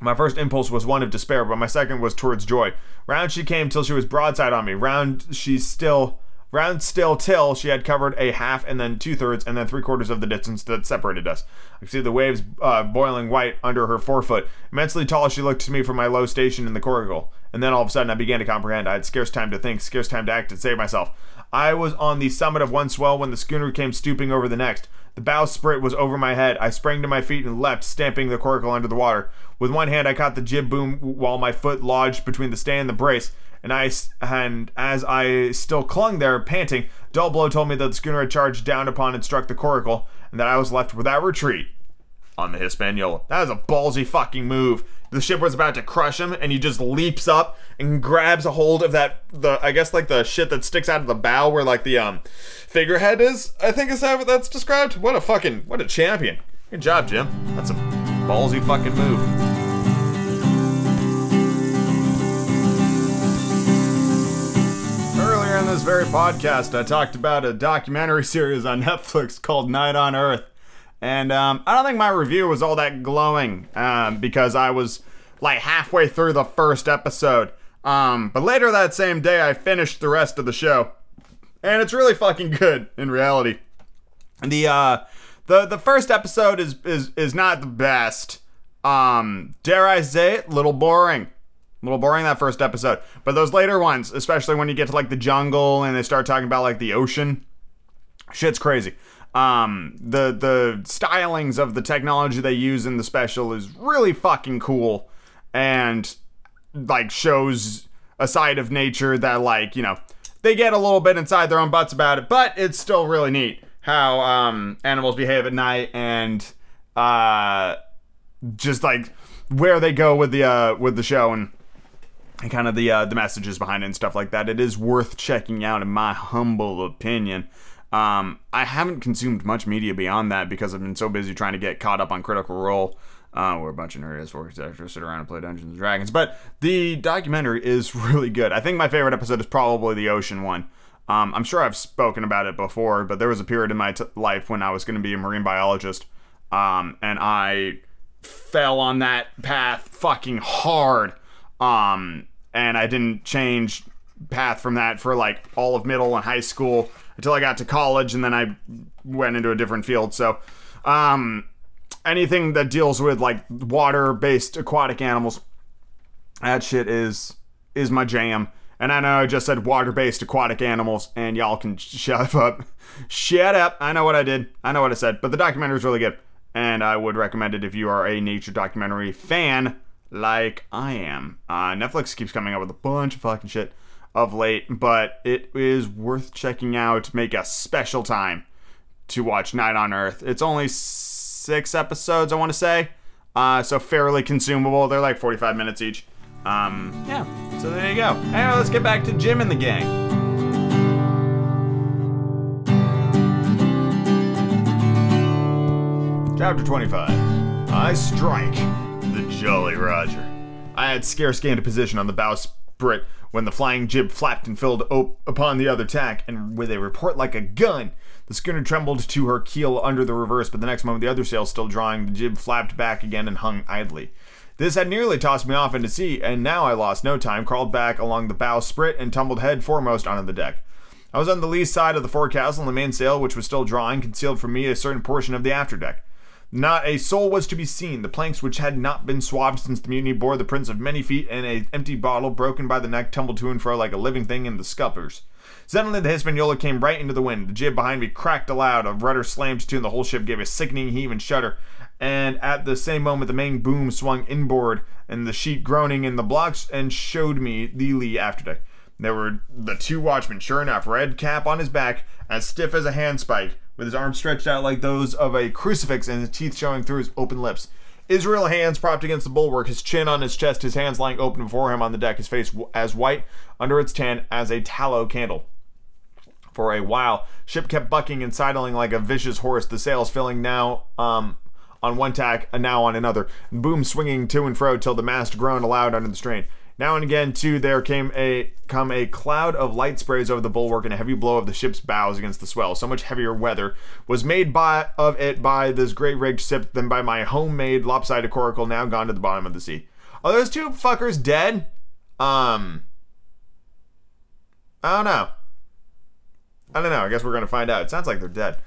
[0.00, 2.72] My first impulse was one of despair, but my second was towards joy.
[3.06, 4.74] Round she came till she was broadside on me.
[4.74, 6.18] Round she still,
[6.52, 9.82] round still till she had covered a half and then two thirds and then three
[9.82, 11.44] quarters of the distance that separated us.
[11.74, 14.46] I could see the waves uh, boiling white under her forefoot.
[14.70, 17.32] Immensely tall, she looked to me from my low station in the coracle.
[17.52, 18.88] And then all of a sudden, I began to comprehend.
[18.88, 21.10] I had scarce time to think, scarce time to act and save myself.
[21.52, 24.56] I was on the summit of one swell when the schooner came stooping over the
[24.56, 24.88] next.
[25.14, 26.56] The bowsprit was over my head.
[26.58, 29.30] I sprang to my feet and leapt, stamping the coracle under the water.
[29.58, 32.78] With one hand, I caught the jib boom while my foot lodged between the stay
[32.78, 33.32] and the brace.
[33.62, 33.90] And I
[34.20, 38.30] and as I still clung there, panting, dull blow told me that the schooner had
[38.30, 41.68] charged down upon and struck the coracle, and that I was left without retreat
[42.36, 43.22] on the Hispaniola.
[43.28, 44.84] That was a ballsy fucking move.
[45.10, 48.52] The ship was about to crush him, and he just leaps up and grabs a
[48.52, 51.48] hold of that the I guess like the shit that sticks out of the bow
[51.50, 53.52] where like the um figurehead is.
[53.62, 54.96] I think is how that's described.
[54.96, 56.38] What a fucking what a champion.
[56.70, 57.28] Good job, Jim.
[57.54, 57.74] That's a
[58.24, 59.51] ballsy fucking move.
[65.72, 70.42] This very podcast, I talked about a documentary series on Netflix called Night on Earth.
[71.00, 75.00] And um, I don't think my review was all that glowing um, because I was
[75.40, 77.52] like halfway through the first episode.
[77.84, 80.92] Um, but later that same day, I finished the rest of the show,
[81.62, 83.58] and it's really fucking good in reality.
[84.42, 84.98] The uh,
[85.46, 88.42] the the first episode is is is not the best.
[88.84, 91.28] Um, dare I say it, little boring.
[91.82, 94.94] A little boring that first episode, but those later ones, especially when you get to
[94.94, 97.44] like the jungle and they start talking about like the ocean,
[98.32, 98.94] shit's crazy.
[99.34, 104.60] Um, the the stylings of the technology they use in the special is really fucking
[104.60, 105.08] cool,
[105.52, 106.14] and
[106.72, 109.96] like shows a side of nature that like you know
[110.42, 113.30] they get a little bit inside their own butts about it, but it's still really
[113.32, 116.52] neat how um animals behave at night and
[116.94, 117.74] uh
[118.54, 119.12] just like
[119.48, 121.50] where they go with the uh with the show and
[122.42, 124.48] and kind of the uh, the messages behind it and stuff like that.
[124.48, 127.48] It is worth checking out, in my humble opinion.
[127.92, 131.58] Um, I haven't consumed much media beyond that because I've been so busy trying to
[131.58, 132.98] get caught up on Critical Role,
[133.32, 136.10] uh, where a bunch of nerds for actors sit around and play Dungeons and Dragons.
[136.10, 138.50] But the documentary is really good.
[138.50, 140.68] I think my favorite episode is probably the ocean one.
[141.08, 143.92] Um, I'm sure I've spoken about it before, but there was a period in my
[143.92, 146.06] t- life when I was going to be a marine biologist,
[146.50, 147.80] um, and I
[148.22, 151.12] fell on that path fucking hard.
[151.60, 153.84] Um, and I didn't change
[154.30, 157.64] path from that for like all of middle and high school until I got to
[157.64, 158.56] college, and then I
[159.04, 160.14] went into a different field.
[160.14, 160.38] So,
[160.84, 161.48] um,
[162.04, 165.40] anything that deals with like water-based aquatic animals,
[166.40, 167.34] that shit is
[167.74, 168.48] is my jam.
[168.78, 172.64] And I know I just said water based aquatic animals, and y'all can shut up.
[173.08, 173.78] Shut up.
[173.80, 174.48] I know what I did.
[174.62, 175.20] I know what I said.
[175.22, 176.18] But the documentary is really good.
[176.52, 179.76] And I would recommend it if you are a nature documentary fan
[180.12, 181.38] like I am.
[181.48, 183.72] Uh, Netflix keeps coming up with a bunch of fucking shit
[184.14, 187.12] of late, but it is worth checking out.
[187.14, 188.44] Make a special time
[189.08, 190.22] to watch Night on Earth.
[190.22, 192.90] It's only six episodes, I want to say.
[193.34, 194.86] Uh, so fairly consumable.
[194.88, 196.04] They're like 45 minutes each.
[196.44, 197.24] Um, yeah,
[197.58, 198.10] so there you go.
[198.10, 200.00] Anyway, let's get back to Jim and the gang.
[206.36, 208.91] Chapter 25 I Strike
[209.42, 210.24] Jolly Roger.
[210.76, 214.56] I had scarce gained a position on the bowsprit when the flying jib flapped and
[214.56, 217.90] filled op- upon the other tack, and with a report like a gun,
[218.26, 221.24] the schooner trembled to her keel under the reverse, but the next moment the other
[221.24, 224.12] sail still drawing, the jib flapped back again and hung idly.
[224.58, 227.72] This had nearly tossed me off into sea, and now I lost no time, crawled
[227.72, 230.64] back along the bowsprit, and tumbled head foremost onto the deck.
[231.12, 233.64] I was on the lee side of the forecastle, and the mainsail, which was still
[233.64, 235.96] drawing, concealed from me a certain portion of the afterdeck.
[236.54, 238.02] Not a soul was to be seen.
[238.02, 241.00] The planks, which had not been swabbed since the mutiny, bore the prints of many
[241.00, 243.96] feet, and an empty bottle, broken by the neck, tumbled to and fro like a
[243.96, 245.22] living thing in the scuppers.
[245.66, 247.48] Suddenly, the Hispaniola came right into the wind.
[247.48, 248.86] The jib behind me cracked aloud.
[248.86, 251.56] A rudder slammed to, and the whole ship gave a sickening heave and shudder.
[251.98, 256.16] And at the same moment, the main boom swung inboard, and the sheet groaning in
[256.16, 258.58] the blocks, and showed me the lee afterdeck.
[259.00, 262.84] There were the two watchmen, sure enough, red cap on his back, as stiff as
[262.84, 266.56] a handspike, with his arms stretched out like those of a crucifix and his teeth
[266.56, 267.68] showing through his open lips.
[268.08, 271.44] Israel Hands propped against the bulwark, his chin on his chest, his hands lying open
[271.44, 273.24] before him on the deck, his face as white
[273.58, 275.46] under its tan as a tallow candle.
[276.52, 280.42] For a while, ship kept bucking and sidling like a vicious horse, the sails filling
[280.42, 281.38] now um,
[281.82, 285.38] on one tack and now on another, boom swinging to and fro till the mast
[285.38, 286.44] groaned aloud under the strain.
[286.78, 290.50] Now and again, too, there came a come a cloud of light sprays over the
[290.50, 292.74] bulwark and a heavy blow of the ship's bows against the swell.
[292.74, 293.74] So much heavier weather
[294.06, 298.30] was made by of it by this great rigged ship than by my homemade lopsided
[298.30, 299.86] coracle now gone to the bottom of the sea.
[300.24, 301.66] Are those two fuckers dead?
[302.18, 302.84] Um,
[304.82, 305.28] I don't know.
[306.74, 307.04] I don't know.
[307.04, 307.82] I guess we're gonna find out.
[307.82, 308.58] It sounds like they're dead.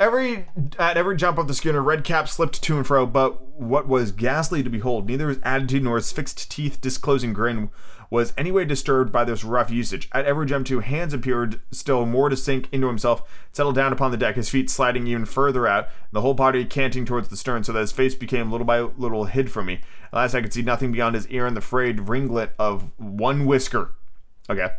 [0.00, 0.46] Every
[0.78, 4.62] at every jump of the schooner, Redcap slipped to and fro, but what was ghastly
[4.62, 7.68] to behold, neither his attitude nor his fixed teeth disclosing grin
[8.08, 10.08] was anyway disturbed by this rough usage.
[10.12, 13.22] At every jump, too, Hands appeared still more to sink into himself,
[13.52, 17.04] settled down upon the deck, his feet sliding even further out, the whole body canting
[17.04, 19.82] towards the stern, so that his face became little by little hid from me.
[20.12, 23.44] At last, I could see nothing beyond his ear and the frayed ringlet of one
[23.44, 23.92] whisker.
[24.48, 24.70] Okay.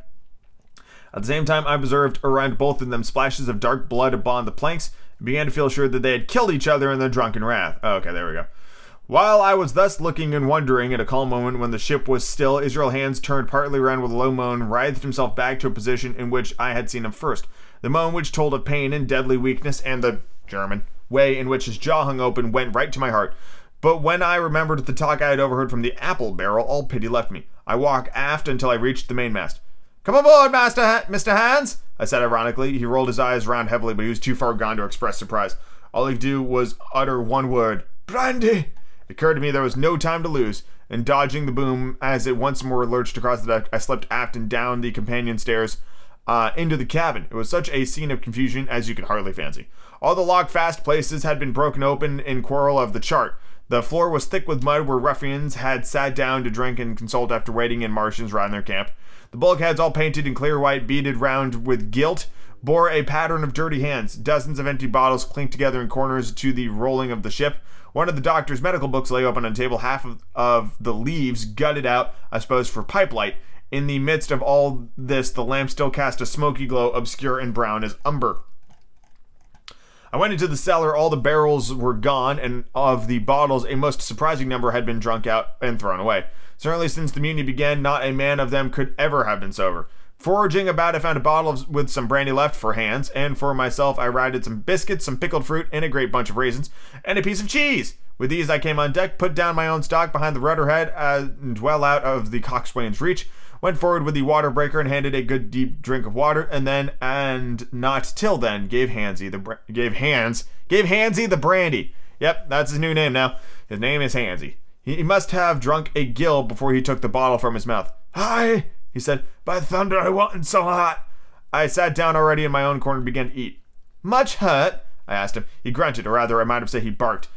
[1.13, 4.45] At the same time, I observed around both of them splashes of dark blood upon
[4.45, 7.09] the planks, and began to feel sure that they had killed each other in their
[7.09, 7.79] drunken wrath.
[7.83, 8.45] Oh, okay, there we go.
[9.07, 12.25] While I was thus looking and wondering at a calm moment when the ship was
[12.25, 15.71] still, Israel Hands turned partly around with a low moan, writhed himself back to a
[15.71, 17.45] position in which I had seen him first.
[17.81, 21.65] The moan which told of pain and deadly weakness, and the German way in which
[21.65, 23.35] his jaw hung open went right to my heart.
[23.81, 27.09] But when I remembered the talk I had overheard from the apple barrel, all pity
[27.09, 27.47] left me.
[27.67, 29.59] I walked aft until I reached the mainmast.
[30.03, 31.35] Come aboard, Master ha- Mr.
[31.35, 32.77] Hands, I said ironically.
[32.77, 35.55] He rolled his eyes round heavily, but he was too far gone to express surprise.
[35.93, 38.71] All he could do was utter one word, Brandy!
[39.07, 42.25] It occurred to me there was no time to lose, and dodging the boom as
[42.25, 45.77] it once more lurched across the deck, I slipped aft and down the companion stairs
[46.27, 47.27] uh, into the cabin.
[47.29, 49.67] It was such a scene of confusion as you could hardly fancy.
[50.01, 53.39] All the lock fast places had been broken open in quarrel of the chart.
[53.69, 57.31] The floor was thick with mud where ruffians had sat down to drink and consult
[57.31, 58.91] after waiting in Martians round their camp.
[59.31, 62.27] The bulkheads, all painted in clear white, beaded round with gilt,
[62.61, 64.15] bore a pattern of dirty hands.
[64.15, 67.55] Dozens of empty bottles clinked together in corners to the rolling of the ship.
[67.93, 70.93] One of the doctor's medical books lay open on a table, half of, of the
[70.93, 73.35] leaves gutted out, I suppose, for pipe light.
[73.71, 77.53] In the midst of all this, the lamp still cast a smoky glow, obscure and
[77.53, 78.41] brown as umber.
[80.11, 80.93] I went into the cellar.
[80.93, 84.99] All the barrels were gone, and of the bottles, a most surprising number had been
[84.99, 86.25] drunk out and thrown away.
[86.61, 89.89] Certainly, since the mutiny began, not a man of them could ever have been sober.
[90.19, 93.55] Foraging about, I found a bottle of, with some brandy left for hands, and for
[93.55, 96.69] myself, I routed some biscuits, some pickled fruit, and a great bunch of raisins,
[97.03, 97.95] and a piece of cheese.
[98.19, 101.57] With these, I came on deck, put down my own stock behind the rudderhead, and
[101.57, 103.27] well out of the coxswain's reach,
[103.59, 106.67] went forward with the water breaker and handed a good deep drink of water, and
[106.67, 111.95] then, and not till then, gave Hansy the gave Hans gave Hansy the brandy.
[112.19, 113.37] Yep, that's his new name now.
[113.67, 114.57] His name is Hansy.
[114.83, 117.91] He must have drunk a gill before he took the bottle from his mouth.
[118.15, 119.23] Hi, he said.
[119.45, 121.07] By thunder, I wasn't so hot.
[121.53, 123.61] I sat down already in my own corner and began to eat.
[124.01, 124.81] Much hurt?
[125.07, 125.45] I asked him.
[125.63, 127.27] He grunted, or rather, I might have said he barked.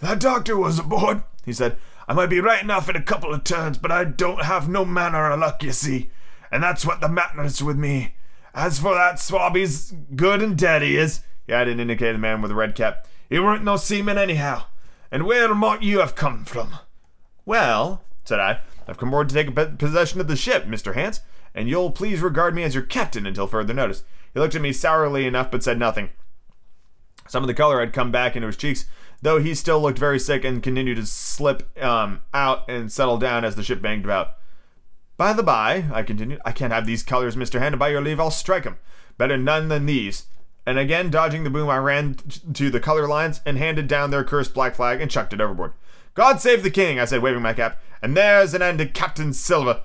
[0.00, 1.76] That doctor was aboard, he said.
[2.06, 4.84] I might be right enough in a couple of turns, but I don't have no
[4.84, 6.10] manner of luck, you see.
[6.50, 8.14] and that's what the matters with me.
[8.54, 11.22] As for that swab, he's good and dead, he is.
[11.46, 13.08] He added, indicating the man with the red cap.
[13.28, 14.66] He weren't no seaman anyhow.
[15.10, 16.74] And where might you have come from?
[17.46, 20.94] Well, said I, I've come aboard to take possession of the ship, Mr.
[20.94, 21.20] Hands,
[21.54, 24.04] and you'll please regard me as your captain until further notice.
[24.32, 26.10] He looked at me sourly enough, but said nothing.
[27.28, 28.86] Some of the color had come back into his cheeks,
[29.22, 33.44] though he still looked very sick and continued to slip um, out and settle down
[33.44, 34.36] as the ship banged about.
[35.16, 37.60] By the by, I continued, I can't have these colors, Mr.
[37.60, 38.78] Hand, and by your leave, I'll strike 'em.
[39.16, 40.26] Better none than these.
[40.66, 42.16] And again, dodging the boom, I ran
[42.54, 45.72] to the color lines and handed down their cursed black flag and chucked it overboard.
[46.14, 47.80] God save the king, I said, waving my cap.
[48.00, 49.82] And there's an end to Captain Silver.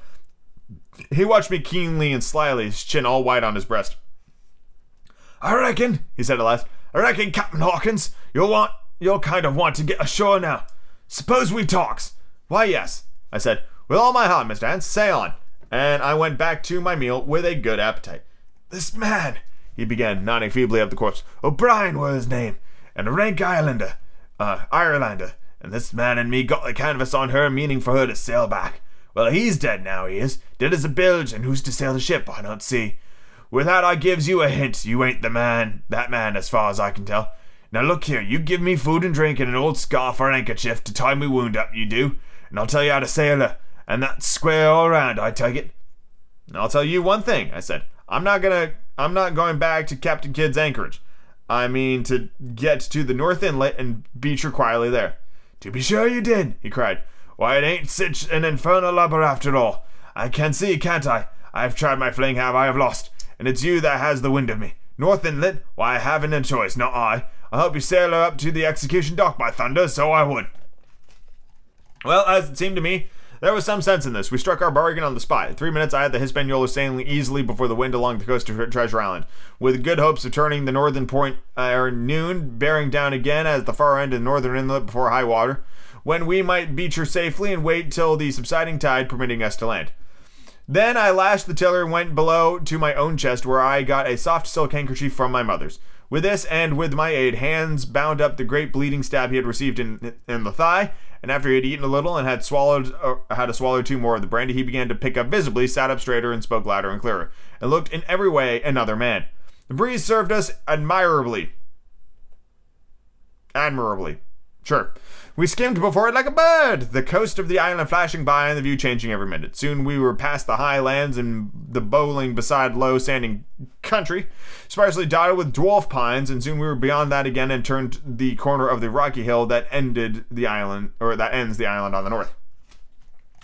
[1.12, 3.96] He watched me keenly and slyly, his chin all white on his breast.
[5.42, 9.56] I reckon, he said at last, I reckon, Captain Hawkins, you'll want, you'll kind of
[9.56, 10.66] want to get ashore now.
[11.08, 12.14] Suppose we talks.
[12.48, 14.68] Why, yes, I said, with all my heart, Mr.
[14.68, 15.34] Hands, say on.
[15.72, 18.24] And I went back to my meal with a good appetite.
[18.70, 19.38] This man,
[19.76, 21.24] he began, nodding feebly at the corpse.
[21.44, 22.58] O'Brien was his name,
[22.96, 23.96] and a rank Islander,
[24.40, 25.34] uh, Irelander.
[25.62, 28.48] And this man and me got the canvas on her, meaning for her to sail
[28.48, 28.82] back.
[29.14, 32.00] Well, he's dead now, he is, dead as a bilge, and who's to sail the
[32.00, 33.00] ship, I don't see.
[33.52, 34.86] With that, I gives you a hint.
[34.86, 37.32] You ain't the man, that man, as far as I can tell.
[37.72, 40.84] Now look here, you give me food and drink and an old scarf or handkerchief
[40.86, 42.16] to tie me wound up, you do,
[42.50, 43.58] and I'll tell you how to sail her,
[43.88, 45.72] and that's square all round, I take it.
[46.54, 47.84] I'll tell you one thing, I said.
[48.08, 51.02] I'm not gonna I'm not going back to Captain Kidd's anchorage.
[51.48, 55.18] I mean to get to the North Inlet and beach her quietly there.
[55.62, 57.04] To be sure you did, he cried.
[57.36, 59.86] Why, it ain't sich an infernal lubber after all.
[60.16, 61.28] I can see, can't I?
[61.54, 63.10] I've tried my fling, have I have lost
[63.40, 64.74] and it's you that has the wind of me.
[64.98, 67.26] North Inlet, why, I haven't a choice, not I.
[67.52, 70.48] I'll help you sail her up to the execution dock, by thunder, so I would.
[72.04, 73.10] Well, as it seemed to me,
[73.42, 74.32] there was some sense in this.
[74.32, 75.50] We struck our bargain on the spot.
[75.50, 78.50] In three minutes, I had the Hispaniola sailing easily before the wind along the coast
[78.50, 79.26] of Treasure Island,
[79.60, 83.66] with good hopes of turning the northern point uh, ere noon, bearing down again at
[83.66, 85.64] the far end of the northern inlet before high water,
[86.04, 89.66] when we might beach her safely and wait till the subsiding tide permitting us to
[89.66, 89.92] land.
[90.72, 94.08] Then I lashed the tiller and went below to my own chest, where I got
[94.08, 95.80] a soft silk handkerchief from my mother's.
[96.12, 99.48] With this, and with my aid, Hands bound up the great bleeding stab he had
[99.48, 100.92] received in, in the thigh,
[101.24, 103.98] and after he had eaten a little and had swallowed uh, had to swallow two
[103.98, 106.66] more of the brandy, he began to pick up visibly, sat up straighter, and spoke
[106.66, 109.26] louder and clearer, and looked in every way another man.
[109.70, 111.54] The breeze served us admirably.
[113.56, 114.20] Admirably.
[114.64, 114.94] Sure.
[115.40, 118.58] We skimmed before it like a bird, the coast of the island flashing by and
[118.58, 119.56] the view changing every minute.
[119.56, 123.46] Soon we were past the high lands and the bowling beside low standing
[123.82, 124.28] country,
[124.68, 128.36] sparsely dotted with dwarf pines, and soon we were beyond that again and turned the
[128.36, 132.04] corner of the rocky hill that ended the island, or that ends the island on
[132.04, 132.36] the north.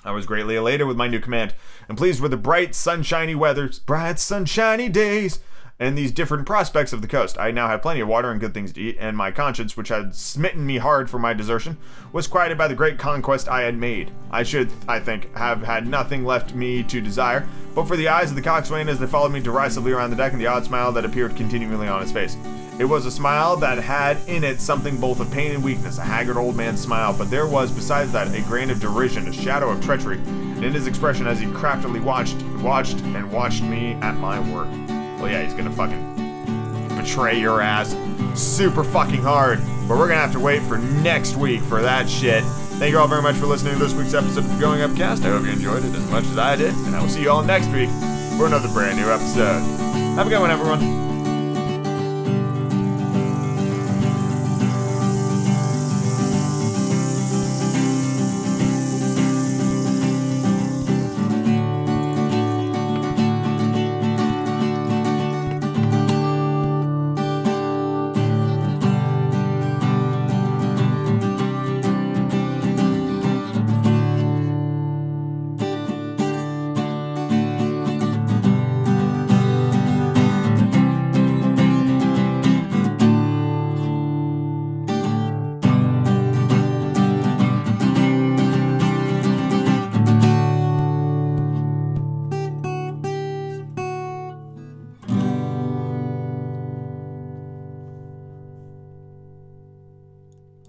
[0.03, 1.53] I was greatly elated with my new command,
[1.87, 5.39] and pleased with the bright, sunshiny weather, bright, sunshiny days,
[5.79, 7.37] and these different prospects of the coast.
[7.37, 9.89] I now had plenty of water and good things to eat, and my conscience, which
[9.89, 11.77] had smitten me hard for my desertion,
[12.13, 14.11] was quieted by the great conquest I had made.
[14.31, 18.29] I should, I think, have had nothing left me to desire, but for the eyes
[18.29, 20.91] of the coxswain as they followed me derisively around the deck and the odd smile
[20.93, 22.37] that appeared continually on his face.
[22.79, 26.01] It was a smile that had in it something both of pain and weakness, a
[26.01, 29.69] haggard old man's smile, but there was besides that a grain of derision, a shadow
[29.69, 34.39] of treachery, in his expression as he craftily watched, watched, and watched me at my
[34.53, 34.94] work.
[35.19, 37.95] Well, yeah, he's gonna fucking betray your ass
[38.35, 39.59] super fucking hard.
[39.87, 42.43] But we're gonna have to wait for next week for that shit.
[42.43, 45.23] Thank you all very much for listening to this week's episode of the Going Upcast.
[45.23, 47.31] I hope you enjoyed it as much as I did, and I will see you
[47.31, 47.89] all next week
[48.37, 49.61] for another brand new episode.
[50.15, 51.14] Have a good one, everyone.